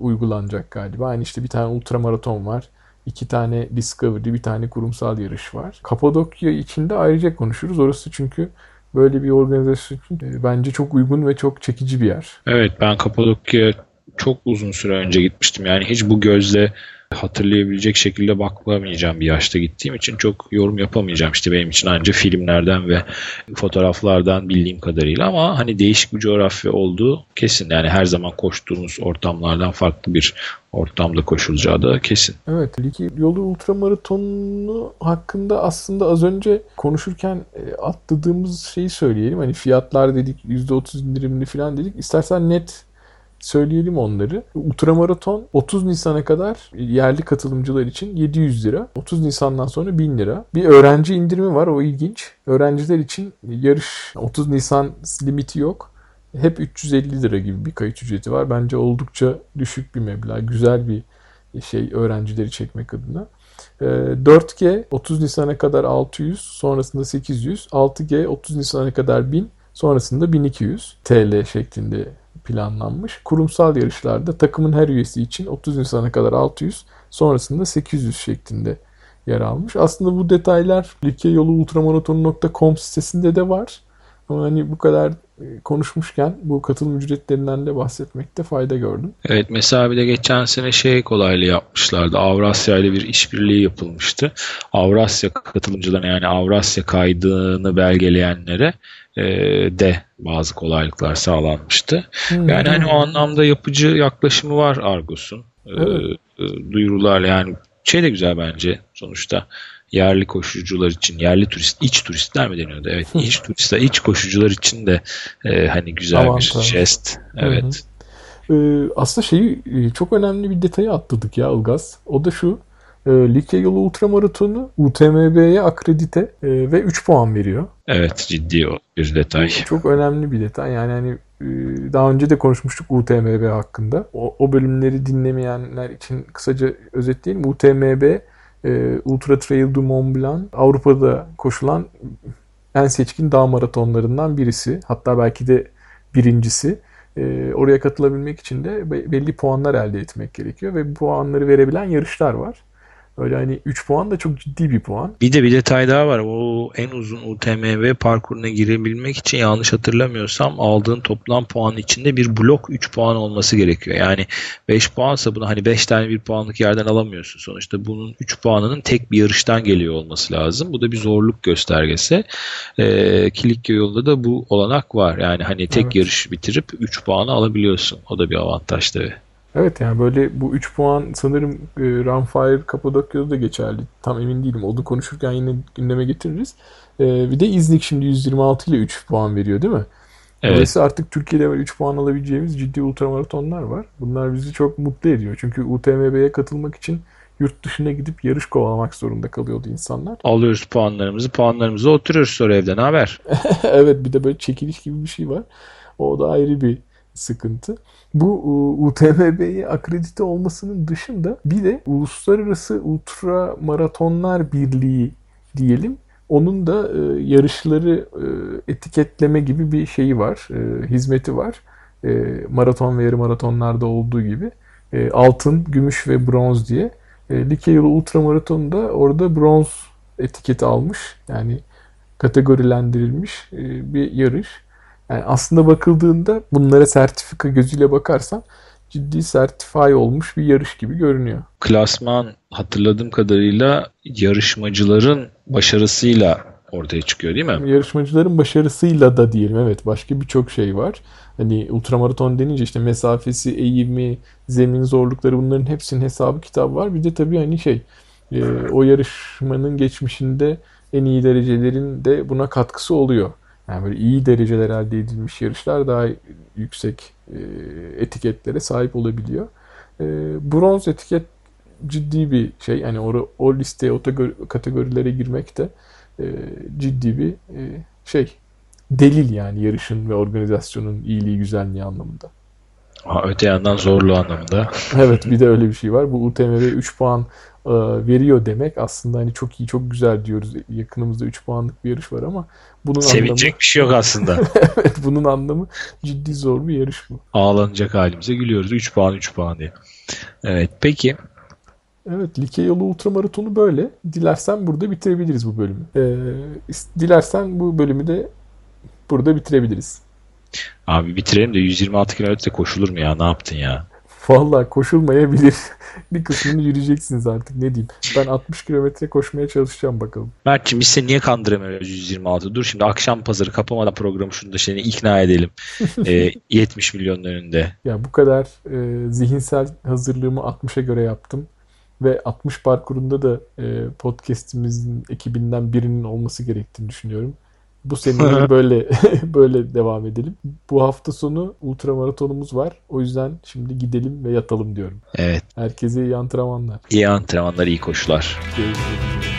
uygulanacak 0.00 0.70
galiba. 0.70 1.08
Aynı 1.08 1.22
işte 1.22 1.42
bir 1.42 1.48
tane 1.48 1.66
ultramaraton 1.66 2.46
var 2.46 2.68
iki 3.06 3.28
tane 3.28 3.68
Discovery, 3.76 4.34
bir 4.34 4.42
tane 4.42 4.68
kurumsal 4.68 5.18
yarış 5.18 5.54
var. 5.54 5.80
Kapadokya 5.82 6.50
içinde 6.50 6.94
ayrıca 6.94 7.36
konuşuruz. 7.36 7.78
Orası 7.78 8.10
çünkü 8.10 8.48
böyle 8.94 9.22
bir 9.22 9.30
organizasyon 9.30 9.98
için 9.98 10.26
e, 10.26 10.42
bence 10.42 10.70
çok 10.70 10.94
uygun 10.94 11.26
ve 11.26 11.36
çok 11.36 11.62
çekici 11.62 12.00
bir 12.00 12.06
yer. 12.06 12.26
Evet 12.46 12.72
ben 12.80 12.96
Kapadokya 12.96 13.72
çok 14.16 14.38
uzun 14.44 14.72
süre 14.72 14.92
önce 14.92 15.22
gitmiştim. 15.22 15.66
Yani 15.66 15.84
hiç 15.84 16.04
bu 16.04 16.20
gözle 16.20 16.72
hatırlayabilecek 17.12 17.96
şekilde 17.96 18.38
bakamayacağım 18.38 19.20
bir 19.20 19.26
yaşta 19.26 19.58
gittiğim 19.58 19.94
için 19.94 20.16
çok 20.16 20.48
yorum 20.50 20.78
yapamayacağım. 20.78 21.32
İşte 21.32 21.52
benim 21.52 21.70
için 21.70 21.88
ancak 21.88 22.14
filmlerden 22.14 22.88
ve 22.88 23.02
fotoğraflardan 23.54 24.48
bildiğim 24.48 24.80
kadarıyla 24.80 25.26
ama 25.26 25.58
hani 25.58 25.78
değişik 25.78 26.14
bir 26.14 26.18
coğrafya 26.18 26.72
olduğu 26.72 27.24
kesin. 27.34 27.70
Yani 27.70 27.88
her 27.88 28.04
zaman 28.04 28.32
koştuğumuz 28.36 28.98
ortamlardan 29.02 29.70
farklı 29.70 30.14
bir 30.14 30.34
ortamda 30.72 31.24
koşulacağı 31.24 31.82
da 31.82 32.00
kesin. 32.00 32.34
Evet, 32.48 32.80
Liki 32.80 33.08
yolu 33.16 33.40
ultramaratonu 33.40 34.92
hakkında 35.00 35.62
aslında 35.62 36.06
az 36.06 36.24
önce 36.24 36.62
konuşurken 36.76 37.44
e, 37.54 37.74
atladığımız 37.74 38.60
şeyi 38.60 38.90
söyleyelim. 38.90 39.38
Hani 39.38 39.52
fiyatlar 39.52 40.14
dedik, 40.14 40.44
%30 40.44 40.98
indirimli 40.98 41.44
falan 41.44 41.76
dedik. 41.76 41.94
İstersen 41.98 42.50
net 42.50 42.84
söyleyelim 43.42 43.98
onları. 43.98 44.42
Ultramaraton 44.54 45.44
30 45.52 45.84
Nisan'a 45.84 46.24
kadar 46.24 46.70
yerli 46.74 47.22
katılımcılar 47.22 47.82
için 47.82 48.16
700 48.16 48.66
lira. 48.66 48.88
30 48.96 49.20
Nisan'dan 49.20 49.66
sonra 49.66 49.98
1000 49.98 50.18
lira. 50.18 50.44
Bir 50.54 50.64
öğrenci 50.64 51.14
indirimi 51.14 51.54
var 51.54 51.66
o 51.66 51.82
ilginç. 51.82 52.32
Öğrenciler 52.46 52.98
için 52.98 53.32
yarış 53.48 54.14
30 54.16 54.48
Nisan 54.48 54.90
limiti 55.22 55.58
yok. 55.58 55.90
Hep 56.36 56.60
350 56.60 57.22
lira 57.22 57.38
gibi 57.38 57.64
bir 57.64 57.72
kayıt 57.72 58.02
ücreti 58.02 58.32
var. 58.32 58.50
Bence 58.50 58.76
oldukça 58.76 59.38
düşük 59.58 59.94
bir 59.94 60.00
meblağ. 60.00 60.38
Güzel 60.38 60.88
bir 60.88 61.02
şey 61.62 61.90
öğrencileri 61.92 62.50
çekmek 62.50 62.94
adına. 62.94 63.26
4G 63.80 64.78
ee, 64.78 64.84
30 64.90 65.22
Nisan'a 65.22 65.58
kadar 65.58 65.84
600, 65.84 66.40
sonrasında 66.40 67.04
800. 67.04 67.66
6G 67.72 68.26
30 68.26 68.56
Nisan'a 68.56 68.92
kadar 68.92 69.32
1000, 69.32 69.50
sonrasında 69.74 70.32
1200 70.32 70.96
TL 71.04 71.44
şeklinde 71.44 72.08
planlanmış. 72.44 73.20
Kurumsal 73.24 73.76
yarışlarda 73.76 74.38
takımın 74.38 74.72
her 74.72 74.88
üyesi 74.88 75.22
için 75.22 75.46
30 75.46 75.76
Nisan'a 75.76 76.12
kadar 76.12 76.32
600, 76.32 76.84
sonrasında 77.10 77.64
800 77.64 78.16
şeklinde 78.16 78.78
yer 79.26 79.40
almış. 79.40 79.76
Aslında 79.76 80.16
bu 80.16 80.30
detaylar 80.30 80.96
Likya 81.04 81.30
Yolu 81.30 81.50
Ultramaratonu.com 81.52 82.76
sitesinde 82.76 83.34
de 83.36 83.48
var. 83.48 83.80
Ama 84.28 84.42
hani 84.42 84.70
bu 84.70 84.78
kadar 84.78 85.12
konuşmuşken 85.64 86.36
bu 86.42 86.62
katılım 86.62 86.98
ücretlerinden 86.98 87.66
de 87.66 87.76
bahsetmekte 87.76 88.42
fayda 88.42 88.76
gördüm. 88.76 89.12
Evet 89.28 89.46
mesela 89.50 89.90
bir 89.90 89.96
de 89.96 90.04
geçen 90.04 90.44
sene 90.44 90.72
şey 90.72 91.02
kolaylığı 91.02 91.44
yapmışlardı. 91.44 92.18
Avrasya 92.18 92.78
ile 92.78 92.92
bir 92.92 93.08
işbirliği 93.08 93.62
yapılmıştı. 93.62 94.32
Avrasya 94.72 95.30
katılımcılarına 95.30 96.06
yani 96.06 96.26
Avrasya 96.26 96.86
kaydını 96.86 97.76
belgeleyenlere 97.76 98.72
e, 99.16 99.22
de 99.78 100.02
bazı 100.18 100.54
kolaylıklar 100.54 101.14
sağlanmıştı. 101.14 102.04
Hmm. 102.28 102.48
Yani 102.48 102.68
hani 102.68 102.86
o 102.86 102.94
anlamda 102.94 103.44
yapıcı 103.44 103.88
yaklaşımı 103.88 104.56
var 104.56 104.78
Argos'un. 104.82 105.44
E, 105.66 105.70
evet. 105.76 106.18
E, 106.38 106.72
duyurularla 106.72 107.26
yani 107.26 107.54
şey 107.84 108.02
de 108.02 108.10
güzel 108.10 108.38
bence 108.38 108.80
sonuçta 108.94 109.46
yerli 109.92 110.26
koşucular 110.26 110.90
için 110.90 111.18
yerli 111.18 111.46
turist 111.46 111.82
iç 111.82 112.02
turistler 112.02 112.48
mi 112.48 112.58
deniyordu? 112.58 112.88
Evet 112.92 113.06
iç 113.14 113.40
turistler 113.40 113.80
iç 113.80 114.00
koşucular 114.00 114.50
için 114.50 114.86
de 114.86 115.00
e, 115.44 115.66
hani 115.66 115.94
güzel 115.94 116.20
Avantaj. 116.20 116.56
bir 116.56 116.60
jest. 116.60 117.18
Evet. 117.36 117.84
Ee, 118.50 118.88
aslında 118.96 119.26
şeyi 119.26 119.62
e, 119.66 119.90
çok 119.90 120.12
önemli 120.12 120.50
bir 120.50 120.62
detayı 120.62 120.92
atladık 120.92 121.38
ya 121.38 121.50
Ilgaz. 121.50 121.98
O 122.06 122.24
da 122.24 122.30
şu. 122.30 122.58
E, 123.06 123.10
Likya 123.10 123.60
Yolu 123.60 123.78
Ultramaratonu 123.78 124.70
UTMB'ye 124.76 125.62
akredite 125.62 126.20
e, 126.20 126.48
ve 126.72 126.80
3 126.80 127.06
puan 127.06 127.34
veriyor. 127.34 127.66
Evet 127.88 128.24
ciddi 128.28 128.68
o 128.68 128.78
bir 128.96 129.14
detay. 129.14 129.48
Çok 129.48 129.86
önemli 129.86 130.32
bir 130.32 130.40
detay. 130.40 130.72
Yani 130.72 130.92
hani 130.92 131.10
e, 131.40 131.46
daha 131.92 132.10
önce 132.10 132.30
de 132.30 132.38
konuşmuştuk 132.38 132.86
UTMB 132.90 133.50
hakkında. 133.50 134.08
O, 134.12 134.36
o 134.38 134.52
bölümleri 134.52 135.06
dinlemeyenler 135.06 135.90
için 135.90 136.26
kısaca 136.32 136.72
özetleyelim. 136.92 137.46
UTMB 137.46 138.18
e, 138.64 139.00
Ultra 139.04 139.38
Trail 139.38 139.74
du 139.74 139.82
Mont 139.82 140.16
Blanc 140.16 140.44
Avrupa'da 140.52 141.26
koşulan 141.38 141.86
en 142.74 142.86
seçkin 142.86 143.32
dağ 143.32 143.46
maratonlarından 143.46 144.36
birisi. 144.36 144.80
Hatta 144.86 145.18
belki 145.18 145.46
de 145.46 145.68
birincisi. 146.14 146.78
E, 147.16 147.52
oraya 147.54 147.80
katılabilmek 147.80 148.40
için 148.40 148.64
de 148.64 148.90
belli 148.90 149.36
puanlar 149.36 149.74
elde 149.74 150.00
etmek 150.00 150.34
gerekiyor 150.34 150.74
ve 150.74 150.90
bu 150.90 150.94
puanları 150.94 151.48
verebilen 151.48 151.84
yarışlar 151.84 152.34
var. 152.34 152.64
Öyle 153.18 153.36
hani 153.36 153.58
3 153.64 153.86
puan 153.86 154.10
da 154.10 154.16
çok 154.16 154.40
ciddi 154.40 154.70
bir 154.70 154.80
puan. 154.80 155.14
Bir 155.20 155.32
de 155.32 155.42
bir 155.42 155.52
detay 155.52 155.88
daha 155.88 156.06
var. 156.06 156.20
O 156.24 156.70
en 156.76 156.90
uzun 156.90 157.20
UTMB 157.24 157.94
parkuruna 157.94 158.48
girebilmek 158.48 159.16
için 159.16 159.38
yanlış 159.38 159.72
hatırlamıyorsam 159.72 160.60
aldığın 160.60 161.00
toplam 161.00 161.44
puan 161.44 161.76
içinde 161.76 162.16
bir 162.16 162.36
blok 162.36 162.70
3 162.70 162.92
puan 162.92 163.16
olması 163.16 163.56
gerekiyor. 163.56 163.96
Yani 163.96 164.26
5 164.68 164.90
puansa 164.90 165.34
bunu 165.34 165.48
hani 165.48 165.64
5 165.64 165.86
tane 165.86 166.08
bir 166.08 166.18
puanlık 166.18 166.60
yerden 166.60 166.84
alamıyorsun. 166.84 167.40
Sonuçta 167.40 167.84
bunun 167.84 168.14
3 168.20 168.40
puanının 168.40 168.80
tek 168.80 169.10
bir 169.10 169.18
yarıştan 169.18 169.64
geliyor 169.64 169.94
olması 169.94 170.32
lazım. 170.32 170.72
Bu 170.72 170.80
da 170.80 170.92
bir 170.92 170.96
zorluk 170.96 171.42
göstergesi. 171.42 172.24
Ee, 172.78 173.30
Kilikya 173.30 173.76
yolunda 173.76 174.06
da 174.06 174.24
bu 174.24 174.46
olanak 174.48 174.94
var. 174.94 175.18
Yani 175.18 175.44
hani 175.44 175.66
tek 175.66 175.84
evet. 175.84 175.96
yarış 175.96 176.30
bitirip 176.30 176.64
3 176.80 177.04
puanı 177.04 177.30
alabiliyorsun. 177.30 177.98
O 178.08 178.18
da 178.18 178.30
bir 178.30 178.36
avantaj 178.36 178.90
tabii. 178.90 179.14
Evet 179.54 179.80
yani 179.80 179.98
böyle 179.98 180.40
bu 180.40 180.54
3 180.54 180.74
puan 180.74 181.04
sanırım 181.14 181.52
e, 181.76 181.82
Runfire 181.82 182.62
Kapadokya'da 182.66 183.30
da 183.30 183.36
geçerli. 183.36 183.80
Tam 184.02 184.20
emin 184.20 184.44
değilim. 184.44 184.64
Onu 184.64 184.84
konuşurken 184.84 185.32
yine 185.32 185.54
gündeme 185.74 186.04
getiririz. 186.04 186.54
E, 187.00 187.30
bir 187.30 187.40
de 187.40 187.46
İznik 187.46 187.82
şimdi 187.82 188.06
126 188.06 188.70
ile 188.70 188.76
3 188.76 189.06
puan 189.06 189.36
veriyor 189.36 189.62
değil 189.62 189.74
mi? 189.74 189.84
Evet. 190.42 190.54
Dolayısıyla 190.54 190.86
artık 190.86 191.10
Türkiye'de 191.10 191.48
böyle 191.48 191.62
3 191.62 191.78
puan 191.78 191.96
alabileceğimiz 191.96 192.58
ciddi 192.58 192.82
ultramaratonlar 192.82 193.62
var. 193.62 193.86
Bunlar 194.00 194.34
bizi 194.34 194.52
çok 194.52 194.78
mutlu 194.78 195.10
ediyor. 195.10 195.36
Çünkü 195.40 195.62
UTMB'ye 195.62 196.32
katılmak 196.32 196.74
için 196.74 197.00
yurt 197.40 197.64
dışına 197.64 197.92
gidip 197.92 198.24
yarış 198.24 198.46
kovalamak 198.46 198.94
zorunda 198.94 199.28
kalıyordu 199.28 199.68
insanlar. 199.68 200.18
Alıyoruz 200.24 200.64
puanlarımızı, 200.64 201.28
puanlarımızı 201.28 201.90
oturuyoruz 201.90 202.32
sonra 202.32 202.56
evde. 202.56 202.76
Ne 202.76 202.80
haber? 202.80 203.20
evet 203.62 204.04
bir 204.04 204.12
de 204.12 204.24
böyle 204.24 204.38
çekiliş 204.38 204.78
gibi 204.78 205.02
bir 205.02 205.08
şey 205.08 205.28
var. 205.28 205.42
O 205.98 206.18
da 206.18 206.30
ayrı 206.30 206.60
bir 206.60 206.78
sıkıntı. 207.14 207.76
Bu 208.14 208.86
UTMB'ye 208.86 209.68
akredite 209.68 210.22
olmasının 210.22 210.88
dışında 210.88 211.38
bir 211.44 211.64
de 211.64 211.82
Uluslararası 211.86 212.80
Ultra 212.84 213.56
Maratonlar 213.60 214.52
Birliği 214.52 215.12
diyelim. 215.56 215.96
Onun 216.28 216.66
da 216.66 216.88
e, 216.92 217.22
yarışları 217.22 218.08
e, 218.68 218.72
etiketleme 218.72 219.40
gibi 219.40 219.72
bir 219.72 219.86
şeyi 219.86 220.18
var, 220.18 220.48
e, 220.50 220.86
hizmeti 220.88 221.36
var. 221.36 221.60
E, 222.04 222.40
maraton 222.50 222.98
ve 222.98 223.04
yarı 223.04 223.18
maratonlarda 223.18 223.86
olduğu 223.86 224.22
gibi. 224.22 224.50
E, 224.92 225.10
altın, 225.10 225.64
gümüş 225.64 226.08
ve 226.08 226.26
bronz 226.26 226.68
diye. 226.68 226.90
E, 227.30 227.50
Likya 227.50 227.74
yolu 227.74 227.88
ultramaratonunda 227.88 228.76
orada 228.76 229.36
bronz 229.36 229.68
etiketi 230.18 230.64
almış. 230.64 230.98
Yani 231.28 231.60
kategorilendirilmiş 232.18 233.48
e, 233.52 233.94
bir 233.94 234.12
yarış. 234.12 234.48
Yani 235.12 235.24
aslında 235.24 235.66
bakıldığında 235.66 236.42
bunlara 236.52 236.86
sertifika 236.86 237.48
gözüyle 237.48 237.90
bakarsan 237.90 238.42
ciddi 238.90 239.22
sertifay 239.22 239.94
olmuş 239.94 240.36
bir 240.36 240.44
yarış 240.44 240.76
gibi 240.76 240.94
görünüyor. 240.94 241.42
Klasman 241.60 242.26
hatırladığım 242.50 243.10
kadarıyla 243.10 243.86
yarışmacıların 244.04 245.28
başarısıyla 245.46 246.40
ortaya 246.72 247.02
çıkıyor 247.02 247.34
değil 247.34 247.46
mi? 247.46 247.70
Yarışmacıların 247.70 248.38
başarısıyla 248.38 249.16
da 249.16 249.32
diyelim 249.32 249.58
evet 249.58 249.86
başka 249.86 250.20
birçok 250.20 250.50
şey 250.50 250.76
var. 250.76 251.00
Hani 251.36 251.68
ultramaraton 251.70 252.38
denince 252.38 252.64
işte 252.64 252.78
mesafesi, 252.78 253.54
eğimi, 253.54 254.18
zemin 254.48 254.82
zorlukları 254.82 255.38
bunların 255.38 255.66
hepsinin 255.66 256.00
hesabı 256.00 256.40
kitabı 256.40 256.74
var. 256.74 256.94
Bir 256.94 257.04
de 257.04 257.14
tabii 257.14 257.38
hani 257.38 257.58
şey 257.58 257.82
e, 258.32 258.44
o 258.72 258.82
yarışmanın 258.82 259.76
geçmişinde 259.76 260.58
en 260.92 261.04
iyi 261.04 261.22
derecelerin 261.22 262.04
de 262.04 262.28
buna 262.28 262.48
katkısı 262.48 262.94
oluyor. 262.94 263.30
Yani 263.68 263.84
böyle 263.84 263.96
iyi 263.96 264.26
dereceler 264.26 264.70
elde 264.70 264.98
edilmiş 264.98 265.42
yarışlar 265.42 265.86
daha 265.86 266.06
yüksek 266.56 267.12
e, 267.32 267.38
etiketlere 267.98 268.60
sahip 268.60 268.96
olabiliyor. 268.96 269.48
E, 270.00 270.04
bronz 270.52 270.88
etiket 270.88 271.22
ciddi 271.86 272.30
bir 272.30 272.52
şey. 272.60 272.78
Yani 272.78 273.00
o, 273.00 273.30
o 273.38 273.54
listeye, 273.54 273.92
o 273.92 274.02
kategorilere 274.48 275.10
girmek 275.10 275.58
de 275.58 275.68
e, 276.20 276.24
ciddi 276.78 277.18
bir 277.18 277.34
şey. 278.04 278.32
Delil 278.90 279.30
yani 279.32 279.62
yarışın 279.62 280.10
ve 280.10 280.14
organizasyonun 280.14 281.02
iyiliği, 281.02 281.38
güzelliği 281.38 281.84
anlamında. 281.84 282.30
Ha, 283.04 283.22
öte 283.26 283.46
yandan 283.46 283.76
zorluğu 283.76 284.16
anlamında. 284.16 284.70
evet 284.96 285.30
bir 285.30 285.40
de 285.40 285.48
öyle 285.48 285.68
bir 285.68 285.74
şey 285.74 285.92
var. 285.92 286.12
Bu 286.12 286.24
UTMB 286.24 286.62
3 286.62 286.98
puan 286.98 287.26
e, 287.66 287.70
veriyor 288.06 288.46
demek 288.46 288.78
aslında 288.78 289.18
hani 289.18 289.34
çok 289.34 289.60
iyi 289.60 289.66
çok 289.66 289.90
güzel 289.90 290.24
diyoruz. 290.24 290.54
Yakınımızda 290.68 291.24
3 291.24 291.44
puanlık 291.44 291.84
bir 291.84 291.90
yarış 291.90 292.12
var 292.12 292.22
ama 292.22 292.46
bunun 292.84 293.00
Sevinecek 293.00 293.48
anlamı... 293.48 293.58
bir 293.60 293.64
şey 293.64 293.82
yok 293.82 293.92
aslında. 293.92 294.36
evet 294.76 294.96
bunun 295.04 295.24
anlamı 295.24 295.66
ciddi 296.04 296.34
zor 296.34 296.68
bir 296.68 296.78
yarış 296.78 297.10
bu. 297.10 297.20
Ağlanacak 297.32 297.94
halimize 297.94 298.34
gülüyoruz. 298.34 298.72
3 298.72 298.94
puan 298.94 299.14
3 299.14 299.34
puan 299.34 299.58
diye. 299.58 299.72
Evet 300.44 300.70
peki. 300.80 301.16
Evet 302.10 302.38
Likya 302.38 302.64
yolu 302.64 302.84
ultramaratonu 302.84 303.56
böyle. 303.56 303.90
Dilersen 304.12 304.66
burada 304.66 304.90
bitirebiliriz 304.90 305.46
bu 305.46 305.58
bölümü. 305.58 305.84
Ee, 305.96 306.16
dilersen 306.98 307.60
bu 307.60 307.78
bölümü 307.78 308.06
de 308.06 308.28
burada 309.10 309.36
bitirebiliriz. 309.36 310.02
Abi 310.86 311.16
bitirelim 311.16 311.54
de 311.54 311.58
126 311.58 312.16
kilometre 312.16 312.50
koşulur 312.50 312.88
mu 312.88 313.00
ya? 313.00 313.14
Ne 313.14 313.24
yaptın 313.24 313.56
ya? 313.56 313.86
Valla 314.28 314.68
koşulmayabilir. 314.68 315.54
bir 316.12 316.24
kısmını 316.24 316.62
yürüyeceksiniz 316.62 317.26
artık 317.26 317.56
ne 317.56 317.74
diyeyim. 317.74 317.88
Ben 318.16 318.26
60 318.26 318.64
kilometre 318.64 319.08
koşmaya 319.08 319.48
çalışacağım 319.48 320.00
bakalım. 320.00 320.32
Mert'ciğim 320.46 320.80
biz 320.80 320.88
seni 320.88 321.06
niye 321.06 321.18
kandıramıyoruz 321.18 321.88
126? 321.88 322.54
Dur 322.54 322.64
şimdi 322.64 322.84
akşam 322.84 323.24
pazarı 323.24 323.52
kapamadan 323.52 323.94
programı 323.94 324.32
şunu 324.32 324.52
da 324.52 324.58
seni 324.58 324.80
ikna 324.80 325.20
edelim. 325.20 325.50
e, 326.06 326.30
70 326.50 326.94
milyonun 326.94 327.24
önünde. 327.24 327.72
Ya 327.84 328.04
bu 328.04 328.12
kadar 328.12 328.46
e, 328.70 329.10
zihinsel 329.12 329.68
hazırlığımı 329.82 330.40
60'a 330.40 330.82
göre 330.82 331.02
yaptım. 331.02 331.46
Ve 332.02 332.20
60 332.24 332.62
parkurunda 332.62 333.22
da 333.22 333.40
e, 333.58 333.64
podcast'imizin 333.98 335.04
ekibinden 335.10 335.72
birinin 335.72 336.04
olması 336.04 336.42
gerektiğini 336.42 336.88
düşünüyorum. 336.88 337.34
Bu 337.84 337.96
seneyi 337.96 338.50
böyle 338.50 338.88
böyle 339.22 339.74
devam 339.74 340.06
edelim. 340.06 340.36
Bu 340.70 340.82
hafta 340.82 341.12
sonu 341.12 341.54
ultramaratonumuz 341.60 342.54
var. 342.54 342.72
O 342.88 343.00
yüzden 343.00 343.32
şimdi 343.44 343.78
gidelim 343.78 344.24
ve 344.24 344.32
yatalım 344.32 344.76
diyorum. 344.76 345.00
Evet. 345.14 345.42
Herkese 345.54 346.04
iyi 346.04 346.16
antrenmanlar. 346.16 346.80
İyi 346.90 347.08
antrenmanlar, 347.08 347.66
iyi 347.66 347.80
koşular. 347.80 348.40
Görüşürüz. 348.56 349.31